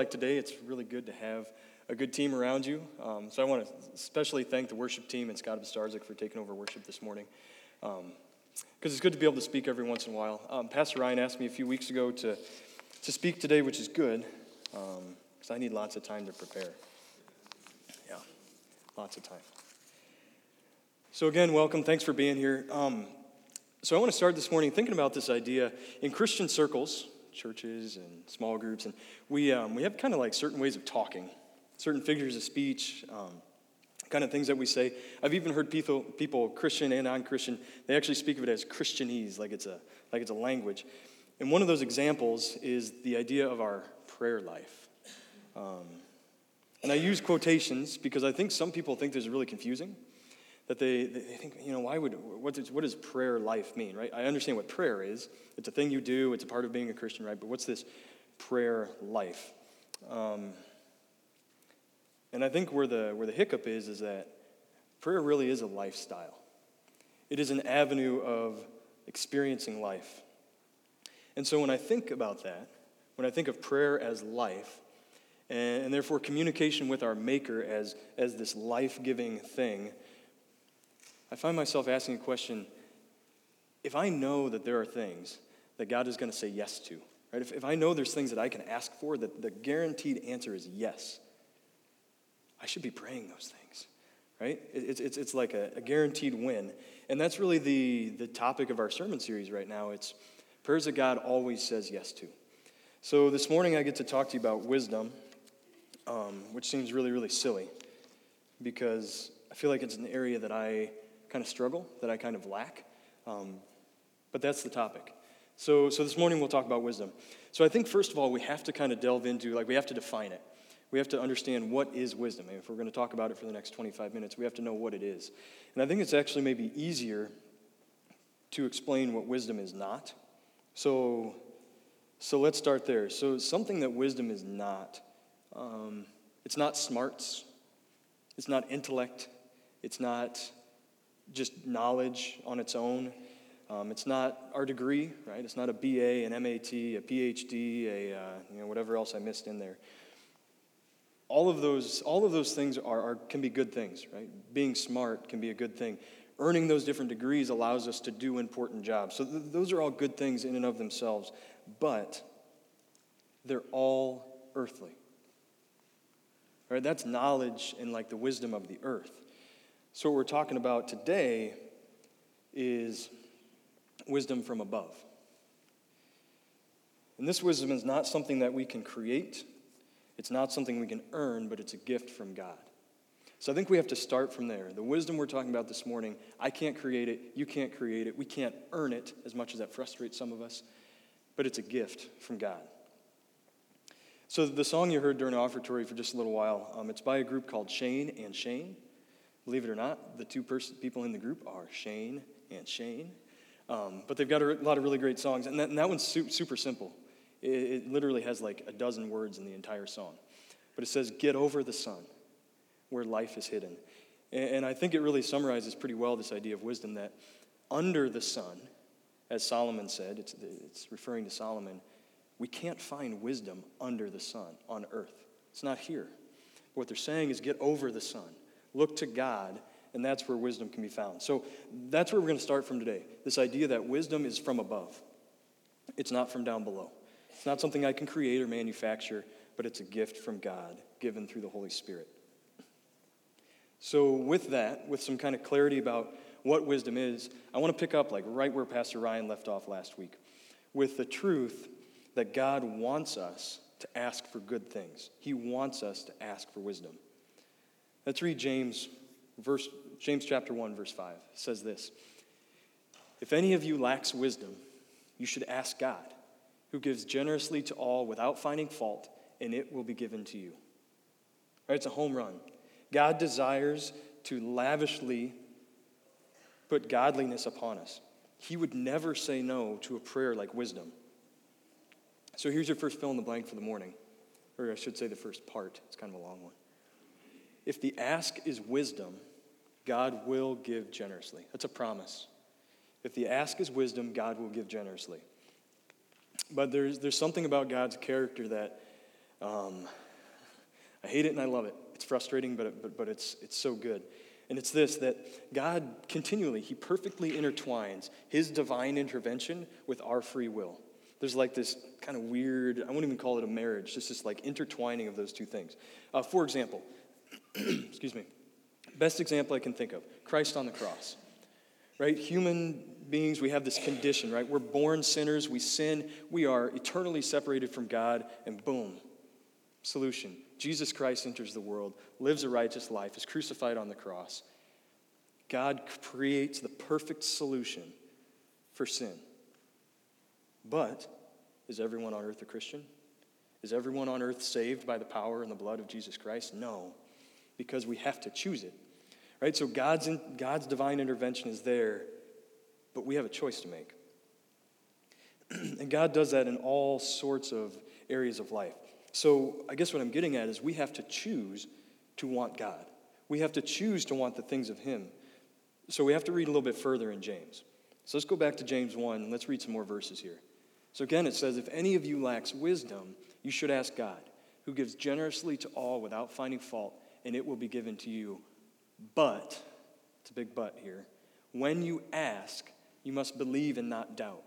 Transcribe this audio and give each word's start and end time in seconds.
like 0.00 0.10
today, 0.10 0.38
it's 0.38 0.54
really 0.64 0.84
good 0.84 1.04
to 1.04 1.12
have 1.12 1.46
a 1.90 1.94
good 1.94 2.10
team 2.10 2.34
around 2.34 2.64
you. 2.64 2.80
Um, 3.04 3.30
so 3.30 3.42
I 3.42 3.44
want 3.44 3.66
to 3.66 3.72
especially 3.92 4.44
thank 4.44 4.70
the 4.70 4.74
worship 4.74 5.08
team 5.08 5.28
and 5.28 5.36
Scott 5.36 5.62
Starzik 5.62 6.04
for 6.04 6.14
taking 6.14 6.40
over 6.40 6.54
worship 6.54 6.86
this 6.86 7.02
morning. 7.02 7.26
Because 7.82 8.00
um, 8.00 8.12
it's 8.80 8.98
good 8.98 9.12
to 9.12 9.18
be 9.18 9.26
able 9.26 9.34
to 9.34 9.42
speak 9.42 9.68
every 9.68 9.84
once 9.84 10.06
in 10.06 10.14
a 10.14 10.16
while. 10.16 10.40
Um, 10.48 10.68
Pastor 10.68 11.00
Ryan 11.00 11.18
asked 11.18 11.38
me 11.38 11.44
a 11.44 11.50
few 11.50 11.66
weeks 11.66 11.90
ago 11.90 12.10
to, 12.12 12.34
to 13.02 13.12
speak 13.12 13.42
today, 13.42 13.60
which 13.60 13.78
is 13.78 13.88
good, 13.88 14.24
because 14.70 15.50
um, 15.50 15.54
I 15.54 15.58
need 15.58 15.72
lots 15.72 15.96
of 15.96 16.02
time 16.02 16.24
to 16.24 16.32
prepare. 16.32 16.70
Yeah, 18.08 18.16
lots 18.96 19.18
of 19.18 19.22
time. 19.22 19.44
So, 21.12 21.26
again, 21.26 21.52
welcome. 21.52 21.84
Thanks 21.84 22.04
for 22.04 22.14
being 22.14 22.36
here. 22.36 22.64
Um, 22.72 23.04
so, 23.82 23.96
I 23.96 23.98
want 23.98 24.10
to 24.10 24.16
start 24.16 24.34
this 24.34 24.50
morning 24.50 24.70
thinking 24.70 24.94
about 24.94 25.12
this 25.12 25.28
idea 25.28 25.72
in 26.00 26.10
Christian 26.10 26.48
circles 26.48 27.06
churches 27.32 27.96
and 27.96 28.22
small 28.26 28.58
groups, 28.58 28.84
and 28.84 28.94
we, 29.28 29.52
um, 29.52 29.74
we 29.74 29.82
have 29.82 29.96
kind 29.96 30.14
of 30.14 30.20
like 30.20 30.34
certain 30.34 30.58
ways 30.58 30.76
of 30.76 30.84
talking, 30.84 31.30
certain 31.76 32.00
figures 32.00 32.36
of 32.36 32.42
speech, 32.42 33.04
um, 33.12 33.32
kind 34.10 34.24
of 34.24 34.30
things 34.30 34.48
that 34.48 34.56
we 34.56 34.66
say. 34.66 34.92
I've 35.22 35.34
even 35.34 35.52
heard 35.52 35.70
people, 35.70 36.00
people 36.00 36.48
Christian 36.48 36.92
and 36.92 37.04
non-Christian, 37.04 37.58
they 37.86 37.96
actually 37.96 38.16
speak 38.16 38.38
of 38.38 38.44
it 38.44 38.48
as 38.48 38.64
Christianese, 38.64 39.38
like 39.38 39.52
it's 39.52 39.66
a, 39.66 39.78
like 40.12 40.22
it's 40.22 40.30
a 40.30 40.34
language. 40.34 40.84
And 41.38 41.50
one 41.50 41.62
of 41.62 41.68
those 41.68 41.82
examples 41.82 42.56
is 42.62 42.92
the 43.02 43.16
idea 43.16 43.48
of 43.48 43.60
our 43.60 43.84
prayer 44.06 44.40
life. 44.40 44.88
Um, 45.56 45.86
and 46.82 46.90
I 46.90 46.96
use 46.96 47.20
quotations 47.20 47.96
because 47.96 48.24
I 48.24 48.32
think 48.32 48.50
some 48.50 48.72
people 48.72 48.96
think 48.96 49.12
this 49.12 49.24
is 49.24 49.28
really 49.28 49.46
confusing 49.46 49.96
that 50.70 50.78
they, 50.78 51.04
they 51.06 51.18
think, 51.18 51.54
you 51.64 51.72
know, 51.72 51.80
why 51.80 51.98
would, 51.98 52.14
what 52.22 52.54
does, 52.54 52.70
what 52.70 52.82
does 52.82 52.94
prayer 52.94 53.40
life 53.40 53.76
mean, 53.76 53.96
right? 53.96 54.12
I 54.14 54.26
understand 54.26 54.56
what 54.56 54.68
prayer 54.68 55.02
is. 55.02 55.28
It's 55.56 55.66
a 55.66 55.72
thing 55.72 55.90
you 55.90 56.00
do, 56.00 56.32
it's 56.32 56.44
a 56.44 56.46
part 56.46 56.64
of 56.64 56.72
being 56.72 56.88
a 56.90 56.92
Christian, 56.92 57.26
right? 57.26 57.38
But 57.38 57.48
what's 57.48 57.64
this 57.64 57.84
prayer 58.38 58.88
life? 59.02 59.52
Um, 60.08 60.50
and 62.32 62.44
I 62.44 62.50
think 62.50 62.72
where 62.72 62.86
the, 62.86 63.10
where 63.16 63.26
the 63.26 63.32
hiccup 63.32 63.66
is, 63.66 63.88
is 63.88 63.98
that 63.98 64.28
prayer 65.00 65.20
really 65.20 65.50
is 65.50 65.60
a 65.60 65.66
lifestyle. 65.66 66.38
It 67.30 67.40
is 67.40 67.50
an 67.50 67.66
avenue 67.66 68.20
of 68.20 68.60
experiencing 69.08 69.82
life. 69.82 70.22
And 71.34 71.44
so 71.44 71.58
when 71.58 71.70
I 71.70 71.78
think 71.78 72.12
about 72.12 72.44
that, 72.44 72.68
when 73.16 73.26
I 73.26 73.30
think 73.30 73.48
of 73.48 73.60
prayer 73.60 73.98
as 73.98 74.22
life, 74.22 74.78
and, 75.48 75.86
and 75.86 75.92
therefore 75.92 76.20
communication 76.20 76.86
with 76.86 77.02
our 77.02 77.16
Maker 77.16 77.60
as, 77.60 77.96
as 78.16 78.36
this 78.36 78.54
life 78.54 79.02
giving 79.02 79.40
thing, 79.40 79.90
I 81.32 81.36
find 81.36 81.56
myself 81.56 81.88
asking 81.88 82.16
a 82.16 82.18
question 82.18 82.66
if 83.84 83.96
I 83.96 84.08
know 84.08 84.48
that 84.48 84.64
there 84.64 84.80
are 84.80 84.84
things 84.84 85.38
that 85.78 85.88
God 85.88 86.06
is 86.08 86.16
going 86.16 86.30
to 86.30 86.36
say 86.36 86.48
yes 86.48 86.78
to, 86.80 86.98
right? 87.32 87.40
If, 87.40 87.52
if 87.52 87.64
I 87.64 87.74
know 87.74 87.94
there's 87.94 88.12
things 88.12 88.30
that 88.30 88.38
I 88.38 88.48
can 88.48 88.62
ask 88.62 88.92
for, 89.00 89.16
that 89.16 89.40
the 89.40 89.50
guaranteed 89.50 90.24
answer 90.26 90.54
is 90.54 90.66
yes, 90.66 91.18
I 92.60 92.66
should 92.66 92.82
be 92.82 92.90
praying 92.90 93.28
those 93.28 93.52
things, 93.60 93.86
right? 94.40 94.60
It's, 94.74 95.00
it's, 95.00 95.16
it's 95.16 95.34
like 95.34 95.54
a, 95.54 95.70
a 95.76 95.80
guaranteed 95.80 96.34
win. 96.34 96.72
And 97.08 97.20
that's 97.20 97.38
really 97.38 97.58
the, 97.58 98.10
the 98.10 98.26
topic 98.26 98.70
of 98.70 98.78
our 98.78 98.90
sermon 98.90 99.20
series 99.20 99.50
right 99.50 99.68
now. 99.68 99.90
It's 99.90 100.14
prayers 100.62 100.84
that 100.84 100.92
God 100.92 101.18
always 101.18 101.62
says 101.62 101.90
yes 101.90 102.12
to. 102.12 102.26
So 103.00 103.30
this 103.30 103.48
morning 103.48 103.76
I 103.76 103.82
get 103.82 103.96
to 103.96 104.04
talk 104.04 104.28
to 104.28 104.34
you 104.34 104.40
about 104.40 104.66
wisdom, 104.66 105.10
um, 106.06 106.42
which 106.52 106.68
seems 106.68 106.92
really, 106.92 107.12
really 107.12 107.30
silly 107.30 107.68
because 108.62 109.30
I 109.50 109.54
feel 109.54 109.70
like 109.70 109.82
it's 109.82 109.96
an 109.96 110.06
area 110.06 110.38
that 110.38 110.52
I 110.52 110.90
kind 111.30 111.42
of 111.42 111.48
struggle, 111.48 111.86
that 112.00 112.10
I 112.10 112.16
kind 112.16 112.36
of 112.36 112.46
lack. 112.46 112.84
Um, 113.26 113.56
but 114.32 114.42
that's 114.42 114.62
the 114.62 114.68
topic. 114.68 115.14
So, 115.56 115.90
so 115.90 116.02
this 116.02 116.16
morning 116.16 116.40
we'll 116.40 116.48
talk 116.48 116.66
about 116.66 116.82
wisdom. 116.82 117.10
So 117.52 117.64
I 117.64 117.68
think, 117.68 117.86
first 117.86 118.12
of 118.12 118.18
all, 118.18 118.30
we 118.32 118.40
have 118.42 118.64
to 118.64 118.72
kind 118.72 118.92
of 118.92 119.00
delve 119.00 119.26
into, 119.26 119.54
like, 119.54 119.68
we 119.68 119.74
have 119.74 119.86
to 119.86 119.94
define 119.94 120.32
it. 120.32 120.40
We 120.90 120.98
have 120.98 121.08
to 121.08 121.20
understand 121.20 121.70
what 121.70 121.94
is 121.94 122.16
wisdom. 122.16 122.46
And 122.48 122.58
if 122.58 122.68
we're 122.68 122.76
going 122.76 122.88
to 122.88 122.94
talk 122.94 123.12
about 123.12 123.30
it 123.30 123.38
for 123.38 123.44
the 123.44 123.52
next 123.52 123.70
25 123.74 124.14
minutes, 124.14 124.36
we 124.36 124.44
have 124.44 124.54
to 124.54 124.62
know 124.62 124.72
what 124.72 124.94
it 124.94 125.02
is. 125.02 125.30
And 125.74 125.82
I 125.82 125.86
think 125.86 126.00
it's 126.00 126.14
actually 126.14 126.42
maybe 126.42 126.72
easier 126.74 127.30
to 128.52 128.64
explain 128.64 129.12
what 129.12 129.26
wisdom 129.26 129.58
is 129.58 129.72
not. 129.72 130.12
So, 130.74 131.34
so 132.18 132.40
let's 132.40 132.58
start 132.58 132.86
there. 132.86 133.08
So, 133.10 133.38
something 133.38 133.80
that 133.80 133.92
wisdom 133.92 134.30
is 134.30 134.42
not, 134.42 135.00
um, 135.54 136.06
it's 136.44 136.56
not 136.56 136.76
smarts, 136.76 137.44
it's 138.36 138.48
not 138.48 138.70
intellect, 138.70 139.28
it's 139.82 140.00
not 140.00 140.40
just 141.32 141.66
knowledge 141.66 142.40
on 142.46 142.60
its 142.60 142.74
own. 142.74 143.12
Um, 143.68 143.90
it's 143.90 144.06
not 144.06 144.50
our 144.54 144.66
degree, 144.66 145.12
right? 145.26 145.44
It's 145.44 145.56
not 145.56 145.68
a 145.68 145.72
BA, 145.72 146.24
an 146.24 146.30
MAT, 146.42 146.72
a 146.72 147.00
PhD, 147.00 147.86
a 147.86 148.16
uh, 148.16 148.20
you 148.52 148.60
know 148.60 148.66
whatever 148.66 148.96
else 148.96 149.14
I 149.14 149.20
missed 149.20 149.46
in 149.46 149.58
there. 149.58 149.78
All 151.28 151.48
of 151.48 151.60
those, 151.60 152.02
all 152.02 152.24
of 152.24 152.32
those 152.32 152.52
things 152.52 152.76
are, 152.78 153.00
are 153.00 153.14
can 153.14 153.40
be 153.40 153.48
good 153.48 153.72
things, 153.72 154.06
right? 154.12 154.28
Being 154.52 154.74
smart 154.74 155.28
can 155.28 155.40
be 155.40 155.50
a 155.50 155.54
good 155.54 155.76
thing. 155.76 155.98
Earning 156.40 156.66
those 156.66 156.84
different 156.84 157.10
degrees 157.10 157.50
allows 157.50 157.86
us 157.86 158.00
to 158.00 158.10
do 158.10 158.38
important 158.38 158.82
jobs. 158.82 159.14
So 159.14 159.24
th- 159.24 159.44
those 159.52 159.72
are 159.72 159.80
all 159.80 159.90
good 159.90 160.16
things 160.16 160.44
in 160.44 160.56
and 160.56 160.64
of 160.64 160.78
themselves, 160.78 161.30
but 161.78 162.22
they're 163.44 163.62
all 163.70 164.50
earthly. 164.56 164.96
Right? 166.68 166.82
That's 166.82 167.04
knowledge 167.04 167.76
and 167.78 167.92
like 167.92 168.08
the 168.08 168.16
wisdom 168.16 168.54
of 168.54 168.66
the 168.66 168.78
earth. 168.82 169.12
So, 169.92 170.10
what 170.10 170.16
we're 170.16 170.24
talking 170.24 170.56
about 170.56 170.88
today 170.88 171.54
is 172.52 173.10
wisdom 174.06 174.42
from 174.42 174.60
above. 174.60 174.96
And 177.18 177.28
this 177.28 177.42
wisdom 177.42 177.70
is 177.70 177.84
not 177.84 178.06
something 178.06 178.38
that 178.38 178.54
we 178.54 178.64
can 178.64 178.82
create, 178.82 179.44
it's 180.16 180.30
not 180.30 180.52
something 180.52 180.80
we 180.80 180.86
can 180.86 181.02
earn, 181.12 181.48
but 181.48 181.60
it's 181.60 181.74
a 181.74 181.76
gift 181.76 182.10
from 182.10 182.34
God. 182.34 182.58
So 183.40 183.50
I 183.50 183.54
think 183.54 183.70
we 183.70 183.78
have 183.78 183.86
to 183.86 183.96
start 183.96 184.34
from 184.34 184.48
there. 184.48 184.70
The 184.70 184.82
wisdom 184.82 185.16
we're 185.16 185.24
talking 185.24 185.48
about 185.48 185.66
this 185.66 185.86
morning, 185.86 186.16
I 186.38 186.50
can't 186.50 186.78
create 186.78 187.08
it, 187.08 187.32
you 187.34 187.46
can't 187.46 187.74
create 187.74 188.06
it, 188.06 188.16
we 188.18 188.26
can't 188.26 188.54
earn 188.70 188.92
it, 188.92 189.14
as 189.24 189.34
much 189.34 189.54
as 189.54 189.60
that 189.60 189.72
frustrates 189.72 190.18
some 190.18 190.30
of 190.30 190.42
us, 190.42 190.62
but 191.36 191.46
it's 191.46 191.56
a 191.56 191.62
gift 191.62 192.22
from 192.22 192.36
God. 192.36 192.60
So 194.28 194.44
the 194.46 194.62
song 194.62 194.90
you 194.90 195.00
heard 195.00 195.16
during 195.16 195.32
the 195.32 195.40
offertory 195.40 195.86
for 195.86 195.94
just 195.94 196.12
a 196.12 196.18
little 196.18 196.32
while, 196.32 196.70
um, 196.76 196.90
it's 196.90 197.00
by 197.00 197.16
a 197.16 197.24
group 197.24 197.46
called 197.46 197.70
Shane 197.70 198.14
and 198.18 198.36
Shane. 198.36 198.76
Believe 199.50 199.64
it 199.64 199.70
or 199.70 199.74
not, 199.74 200.16
the 200.16 200.24
two 200.24 200.44
pers- 200.44 200.70
people 200.70 201.02
in 201.02 201.10
the 201.10 201.18
group 201.18 201.42
are 201.44 201.66
Shane 201.72 202.22
and 202.52 202.68
Shane. 202.68 203.10
Um, 203.68 204.04
but 204.06 204.16
they've 204.16 204.28
got 204.28 204.42
a 204.42 204.54
lot 204.62 204.78
of 204.78 204.84
really 204.84 204.96
great 204.96 205.18
songs. 205.18 205.48
And 205.48 205.58
that, 205.58 205.70
and 205.70 205.76
that 205.76 205.88
one's 205.88 206.06
su- 206.06 206.30
super 206.30 206.56
simple. 206.56 206.92
It, 207.42 207.48
it 207.48 207.92
literally 207.92 208.22
has 208.22 208.40
like 208.40 208.62
a 208.68 208.72
dozen 208.72 209.10
words 209.10 209.38
in 209.38 209.44
the 209.44 209.52
entire 209.52 209.88
song. 209.88 210.14
But 210.76 210.84
it 210.84 210.86
says, 210.86 211.10
Get 211.18 211.34
over 211.34 211.64
the 211.64 211.72
sun, 211.72 212.04
where 212.90 213.02
life 213.02 213.36
is 213.36 213.48
hidden. 213.48 213.76
And, 214.30 214.50
and 214.50 214.64
I 214.64 214.72
think 214.72 214.94
it 214.94 215.00
really 215.00 215.20
summarizes 215.20 215.74
pretty 215.74 215.96
well 215.96 216.14
this 216.14 216.30
idea 216.30 216.54
of 216.54 216.62
wisdom 216.62 216.94
that 216.94 217.12
under 217.72 218.08
the 218.08 218.20
sun, 218.20 218.60
as 219.30 219.44
Solomon 219.44 219.88
said, 219.88 220.20
it's, 220.20 220.36
it's 220.64 220.92
referring 220.92 221.24
to 221.24 221.30
Solomon, 221.30 221.80
we 222.38 222.46
can't 222.46 222.80
find 222.80 223.20
wisdom 223.20 223.64
under 223.80 224.10
the 224.10 224.20
sun 224.20 224.54
on 224.68 224.86
earth. 224.92 225.24
It's 225.50 225.64
not 225.64 225.78
here. 225.78 226.06
What 226.74 226.86
they're 226.86 226.96
saying 226.96 227.30
is 227.30 227.40
get 227.40 227.56
over 227.58 227.90
the 227.90 228.00
sun. 228.00 228.36
Look 228.74 228.96
to 228.96 229.06
God, 229.06 229.58
and 229.94 230.04
that's 230.04 230.28
where 230.28 230.36
wisdom 230.36 230.68
can 230.68 230.82
be 230.82 230.88
found. 230.88 231.22
So 231.22 231.44
that's 231.88 232.12
where 232.12 232.20
we're 232.20 232.28
going 232.28 232.38
to 232.38 232.44
start 232.44 232.64
from 232.64 232.78
today. 232.78 233.02
This 233.24 233.38
idea 233.38 233.68
that 233.68 233.84
wisdom 233.84 234.24
is 234.24 234.38
from 234.38 234.58
above, 234.58 235.00
it's 235.96 236.12
not 236.12 236.30
from 236.30 236.44
down 236.44 236.64
below. 236.64 236.90
It's 237.30 237.46
not 237.46 237.60
something 237.60 237.84
I 237.84 237.92
can 237.92 238.06
create 238.06 238.42
or 238.42 238.48
manufacture, 238.48 239.24
but 239.56 239.64
it's 239.64 239.80
a 239.80 239.84
gift 239.84 240.18
from 240.18 240.38
God 240.38 240.76
given 241.00 241.26
through 241.26 241.42
the 241.42 241.48
Holy 241.48 241.70
Spirit. 241.70 242.08
So, 243.78 244.12
with 244.12 244.50
that, 244.50 244.86
with 244.88 245.02
some 245.02 245.16
kind 245.16 245.34
of 245.34 245.42
clarity 245.42 245.78
about 245.78 246.14
what 246.42 246.66
wisdom 246.66 246.98
is, 246.98 247.30
I 247.54 247.58
want 247.58 247.76
to 247.76 247.80
pick 247.80 247.94
up 247.94 248.12
like 248.12 248.24
right 248.26 248.52
where 248.52 248.64
Pastor 248.64 248.98
Ryan 248.98 249.26
left 249.26 249.48
off 249.48 249.68
last 249.68 249.98
week 249.98 250.18
with 250.74 250.96
the 250.96 251.04
truth 251.04 251.68
that 252.14 252.34
God 252.34 252.62
wants 252.62 253.16
us 253.16 253.60
to 253.80 253.98
ask 253.98 254.26
for 254.26 254.38
good 254.38 254.70
things. 254.70 255.10
He 255.18 255.32
wants 255.32 255.82
us 255.82 256.04
to 256.04 256.22
ask 256.22 256.52
for 256.52 256.60
wisdom. 256.60 256.92
Let's 258.06 258.22
read 258.22 258.38
James, 258.38 258.88
verse, 259.38 259.68
James 259.98 260.24
chapter 260.24 260.54
1, 260.54 260.74
verse 260.74 260.92
5. 260.92 261.14
It 261.14 261.38
says 261.38 261.62
this 261.62 261.90
If 263.20 263.32
any 263.32 263.52
of 263.54 263.64
you 263.64 263.78
lacks 263.78 264.14
wisdom, 264.14 264.56
you 265.18 265.26
should 265.26 265.44
ask 265.44 265.78
God, 265.78 266.14
who 266.72 266.80
gives 266.80 267.04
generously 267.04 267.62
to 267.62 267.74
all 267.74 268.06
without 268.06 268.38
finding 268.38 268.68
fault, 268.68 269.08
and 269.40 269.54
it 269.54 269.72
will 269.72 269.84
be 269.84 269.94
given 269.94 270.24
to 270.26 270.38
you. 270.38 270.52
Right? 271.68 271.76
It's 271.76 271.86
a 271.86 271.90
home 271.90 272.14
run. 272.14 272.34
God 272.92 273.18
desires 273.18 273.92
to 274.24 274.40
lavishly 274.40 275.34
put 276.68 276.88
godliness 276.88 277.46
upon 277.46 277.78
us. 277.78 278.00
He 278.38 278.56
would 278.56 278.74
never 278.74 279.14
say 279.14 279.42
no 279.42 279.76
to 279.82 279.96
a 279.96 280.00
prayer 280.00 280.34
like 280.34 280.54
wisdom. 280.54 280.92
So 282.36 282.50
here's 282.50 282.68
your 282.68 282.76
first 282.76 282.98
fill 282.98 283.10
in 283.10 283.16
the 283.16 283.22
blank 283.22 283.46
for 283.46 283.54
the 283.54 283.60
morning, 283.60 283.92
or 284.58 284.72
I 284.72 284.74
should 284.74 284.96
say 284.96 285.06
the 285.08 285.16
first 285.16 285.46
part. 285.46 285.80
It's 285.86 285.96
kind 285.96 286.14
of 286.14 286.20
a 286.20 286.22
long 286.22 286.42
one. 286.42 286.52
If 287.66 287.80
the 287.80 287.98
ask 287.98 288.36
is 288.44 288.60
wisdom, 288.60 289.14
God 289.86 290.26
will 290.26 290.54
give 290.54 290.90
generously. 290.90 291.42
That's 291.52 291.64
a 291.64 291.68
promise. 291.68 292.26
If 293.04 293.14
the 293.14 293.28
ask 293.28 293.60
is 293.60 293.70
wisdom, 293.70 294.12
God 294.12 294.38
will 294.38 294.50
give 294.50 294.68
generously. 294.68 295.18
But 296.50 296.72
there's, 296.72 296.98
there's 296.98 297.18
something 297.18 297.44
about 297.44 297.68
God's 297.68 297.96
character 297.96 298.48
that 298.48 298.80
Um, 299.42 299.88
I 301.02 301.08
hate 301.08 301.24
it 301.24 301.32
and 301.32 301.40
I 301.40 301.46
love 301.46 301.64
it. 301.64 301.74
It's 301.94 302.04
frustrating, 302.04 302.56
but, 302.56 302.82
but, 302.82 302.94
but 302.94 303.08
it's, 303.08 303.36
it's 303.40 303.56
so 303.56 303.74
good. 303.74 304.02
And 304.50 304.58
it's 304.58 304.70
this 304.70 304.96
that 304.96 305.16
God 305.54 305.82
continually, 306.08 306.60
He 306.60 306.74
perfectly 306.74 307.32
intertwines 307.32 308.10
His 308.28 308.50
divine 308.50 308.98
intervention 308.98 309.66
with 309.86 310.02
our 310.02 310.20
free 310.20 310.48
will. 310.48 310.78
There's 311.18 311.34
like 311.34 311.54
this 311.54 311.76
kind 312.02 312.18
of 312.18 312.24
weird, 312.24 312.82
I 312.82 312.86
wouldn't 312.92 313.04
even 313.04 313.16
call 313.16 313.38
it 313.38 313.44
a 313.44 313.46
marriage, 313.46 313.94
just 313.94 314.10
this 314.10 314.26
like 314.26 314.40
intertwining 314.44 315.08
of 315.08 315.16
those 315.16 315.32
two 315.32 315.46
things. 315.46 315.76
Uh, 316.12 316.22
for 316.22 316.44
example, 316.44 316.82
excuse 317.54 318.14
me, 318.14 318.24
best 318.98 319.20
example 319.20 319.56
I 319.56 319.58
can 319.58 319.72
think 319.72 319.92
of 319.92 320.02
Christ 320.24 320.56
on 320.56 320.66
the 320.66 320.72
cross. 320.72 321.16
Right? 321.98 322.16
Human 322.18 322.82
beings, 323.10 323.40
we 323.40 323.50
have 323.50 323.64
this 323.64 323.78
condition, 323.78 324.32
right? 324.32 324.48
We're 324.48 324.58
born 324.58 325.02
sinners, 325.02 325.48
we 325.48 325.58
sin, 325.58 326.08
we 326.30 326.46
are 326.46 326.68
eternally 326.68 327.20
separated 327.20 327.74
from 327.74 327.88
God, 327.88 328.24
and 328.46 328.64
boom, 328.64 328.94
solution. 329.82 330.36
Jesus 330.58 330.92
Christ 330.92 331.26
enters 331.26 331.52
the 331.52 331.60
world, 331.60 331.94
lives 332.20 332.44
a 332.44 332.48
righteous 332.48 332.90
life, 332.90 333.16
is 333.16 333.26
crucified 333.26 333.76
on 333.76 333.88
the 333.88 333.94
cross. 333.94 334.42
God 335.48 335.82
creates 336.02 336.60
the 336.60 336.68
perfect 336.68 337.24
solution 337.24 337.82
for 338.74 338.86
sin. 338.86 339.18
But 340.64 341.06
is 341.68 341.80
everyone 341.80 342.14
on 342.14 342.24
earth 342.24 342.40
a 342.42 342.44
Christian? 342.44 342.82
Is 343.62 343.72
everyone 343.72 344.08
on 344.08 344.22
earth 344.22 344.42
saved 344.42 344.86
by 344.86 344.96
the 344.96 345.04
power 345.04 345.42
and 345.42 345.50
the 345.50 345.56
blood 345.56 345.80
of 345.80 345.88
Jesus 345.88 346.16
Christ? 346.16 346.54
No, 346.54 346.94
because 347.60 347.86
we 347.86 347.96
have 347.96 348.18
to 348.18 348.30
choose 348.30 348.64
it. 348.64 348.72
Right? 349.38 349.54
So 349.54 349.66
God's, 349.66 350.06
in, 350.06 350.18
God's 350.38 350.66
divine 350.66 350.98
intervention 350.98 351.50
is 351.50 351.60
there, 351.60 352.04
but 352.94 353.04
we 353.04 353.16
have 353.16 353.26
a 353.26 353.28
choice 353.28 353.60
to 353.60 353.68
make. 353.68 353.92
and 355.50 355.90
God 355.90 356.14
does 356.14 356.30
that 356.30 356.48
in 356.48 356.56
all 356.56 356.98
sorts 356.98 357.52
of 357.52 357.76
areas 358.08 358.40
of 358.40 358.50
life. 358.50 358.72
So 359.12 359.66
I 359.68 359.74
guess 359.74 359.92
what 359.92 360.00
I'm 360.00 360.10
getting 360.10 360.36
at 360.36 360.48
is 360.48 360.62
we 360.62 360.72
have 360.72 360.94
to 360.94 361.02
choose 361.02 361.66
to 362.16 362.26
want 362.26 362.56
God. 362.56 362.86
We 363.28 363.40
have 363.40 363.52
to 363.52 363.60
choose 363.60 364.06
to 364.06 364.14
want 364.14 364.36
the 364.36 364.42
things 364.42 364.70
of 364.70 364.78
Him. 364.78 365.08
So 365.90 366.02
we 366.02 366.14
have 366.14 366.24
to 366.24 366.32
read 366.32 366.44
a 366.44 366.50
little 366.50 366.62
bit 366.62 366.78
further 366.78 367.10
in 367.10 367.20
James. 367.20 367.62
So 368.06 368.16
let's 368.16 368.24
go 368.24 368.36
back 368.36 368.56
to 368.56 368.64
James 368.64 368.96
1 368.96 369.16
and 369.16 369.30
let's 369.30 369.50
read 369.50 369.60
some 369.60 369.72
more 369.72 369.84
verses 369.84 370.18
here. 370.18 370.40
So 370.94 371.04
again, 371.04 371.26
it 371.26 371.34
says, 371.34 371.58
If 371.58 371.68
any 371.70 371.94
of 371.94 372.06
you 372.06 372.22
lacks 372.22 372.54
wisdom, 372.54 373.16
you 373.42 373.50
should 373.50 373.70
ask 373.70 373.94
God, 373.94 374.22
who 374.64 374.72
gives 374.72 374.94
generously 374.94 375.58
to 375.58 375.68
all 375.68 376.00
without 376.00 376.32
finding 376.32 376.58
fault, 376.58 376.94
and 377.24 377.36
it 377.36 377.46
will 377.46 377.56
be 377.56 377.68
given 377.68 377.96
to 377.96 378.10
you. 378.10 378.40
But, 379.14 379.60
it's 380.20 380.30
a 380.30 380.34
big 380.34 380.54
but 380.54 380.76
here, 380.82 381.06
when 381.52 381.82
you 381.82 382.02
ask, 382.12 382.70
you 383.02 383.12
must 383.12 383.38
believe 383.38 383.78
and 383.78 383.88
not 383.88 384.16
doubt. 384.16 384.42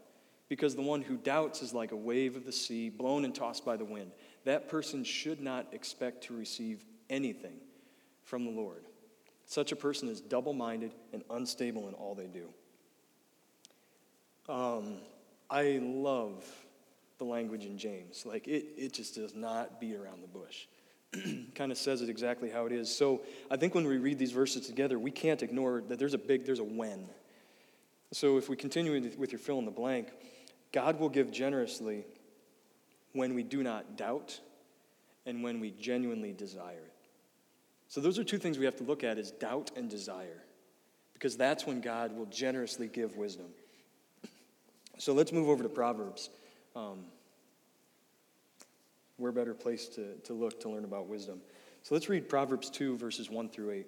Because 0.50 0.76
the 0.76 0.82
one 0.82 1.02
who 1.02 1.18
doubts 1.18 1.62
is 1.62 1.74
like 1.74 1.92
a 1.92 1.96
wave 1.96 2.36
of 2.36 2.46
the 2.46 2.52
sea, 2.52 2.90
blown 2.90 3.26
and 3.26 3.34
tossed 3.34 3.66
by 3.66 3.78
the 3.78 3.86
wind 3.86 4.12
that 4.46 4.68
person 4.68 5.04
should 5.04 5.42
not 5.42 5.68
expect 5.72 6.26
to 6.26 6.38
receive 6.38 6.84
anything 7.10 7.56
from 8.24 8.46
the 8.46 8.52
Lord. 8.52 8.84
Such 9.46 9.72
a 9.72 9.76
person 9.76 10.10
is 10.10 10.22
double 10.22 10.54
minded 10.54 10.94
and 11.12 11.24
unstable 11.30 11.88
in 11.88 11.94
all 11.94 12.16
they 12.16 12.28
do. 12.28 12.50
Um, 14.52 14.98
I 15.50 15.80
love 15.82 16.46
the 17.18 17.26
language 17.26 17.66
in 17.66 17.78
James. 17.78 18.26
Like, 18.26 18.48
it, 18.48 18.66
it 18.78 18.94
just 18.94 19.16
does 19.16 19.36
not 19.36 19.80
beat 19.80 19.96
around 19.96 20.22
the 20.22 20.28
bush. 20.28 20.68
kind 21.56 21.72
of 21.72 21.78
says 21.78 22.02
it 22.02 22.10
exactly 22.10 22.50
how 22.50 22.66
it 22.66 22.72
is. 22.72 22.96
So 22.96 23.22
I 23.52 23.58
think 23.58 23.76
when 23.76 23.86
we 23.86 23.98
read 23.98 24.18
these 24.18 24.32
verses 24.32 24.66
together, 24.66 24.98
we 24.98 25.12
can't 25.12 25.42
ignore 25.44 25.82
that 25.88 26.00
there's 26.00 26.14
a 26.14 26.20
big, 26.20 26.46
there's 26.46 26.60
a 26.60 26.64
when. 26.64 27.08
So 28.12 28.38
if 28.38 28.50
we 28.50 28.56
continue 28.56 28.92
with 29.18 29.32
your 29.32 29.40
fill 29.40 29.60
in 29.60 29.66
the 29.66 29.72
blank, 29.72 30.10
God 30.72 31.00
will 31.00 31.10
give 31.10 31.32
generously 31.32 32.06
when 33.14 33.34
we 33.36 33.44
do 33.44 33.64
not 33.64 33.98
doubt 33.98 34.40
and 35.26 35.44
when 35.44 35.60
we 35.60 35.72
genuinely 35.72 36.34
desire 36.34 36.74
it. 36.74 36.94
So 37.88 38.02
those 38.02 38.18
are 38.18 38.24
two 38.24 38.38
things 38.38 38.58
we 38.58 38.66
have 38.66 38.78
to 38.78 38.84
look 38.84 39.04
at 39.04 39.18
is 39.18 39.32
doubt 39.32 39.72
and 39.76 39.90
desire 39.90 40.44
because 41.14 41.38
that's 41.38 41.66
when 41.66 41.80
God 41.80 42.16
will 42.16 42.26
generously 42.26 42.88
give 42.88 43.16
wisdom. 43.16 43.48
So 45.00 45.12
let's 45.12 45.32
move 45.32 45.50
over 45.50 45.64
to 45.64 45.70
Proverbs. 45.70 46.30
Um, 46.76 47.06
we're 49.24 49.30
a 49.30 49.34
better 49.34 49.54
place 49.54 49.88
to, 49.88 50.16
to 50.26 50.34
look 50.34 50.60
to 50.62 50.70
learn 50.70 50.84
about 50.84 51.08
wisdom. 51.08 51.40
So 51.82 51.96
let's 51.96 52.10
read 52.10 52.30
Proverbs 52.30 52.70
2, 52.70 52.98
verses 52.98 53.30
1 53.30 53.50
through 53.50 53.72
8. 53.72 53.80
It 53.80 53.88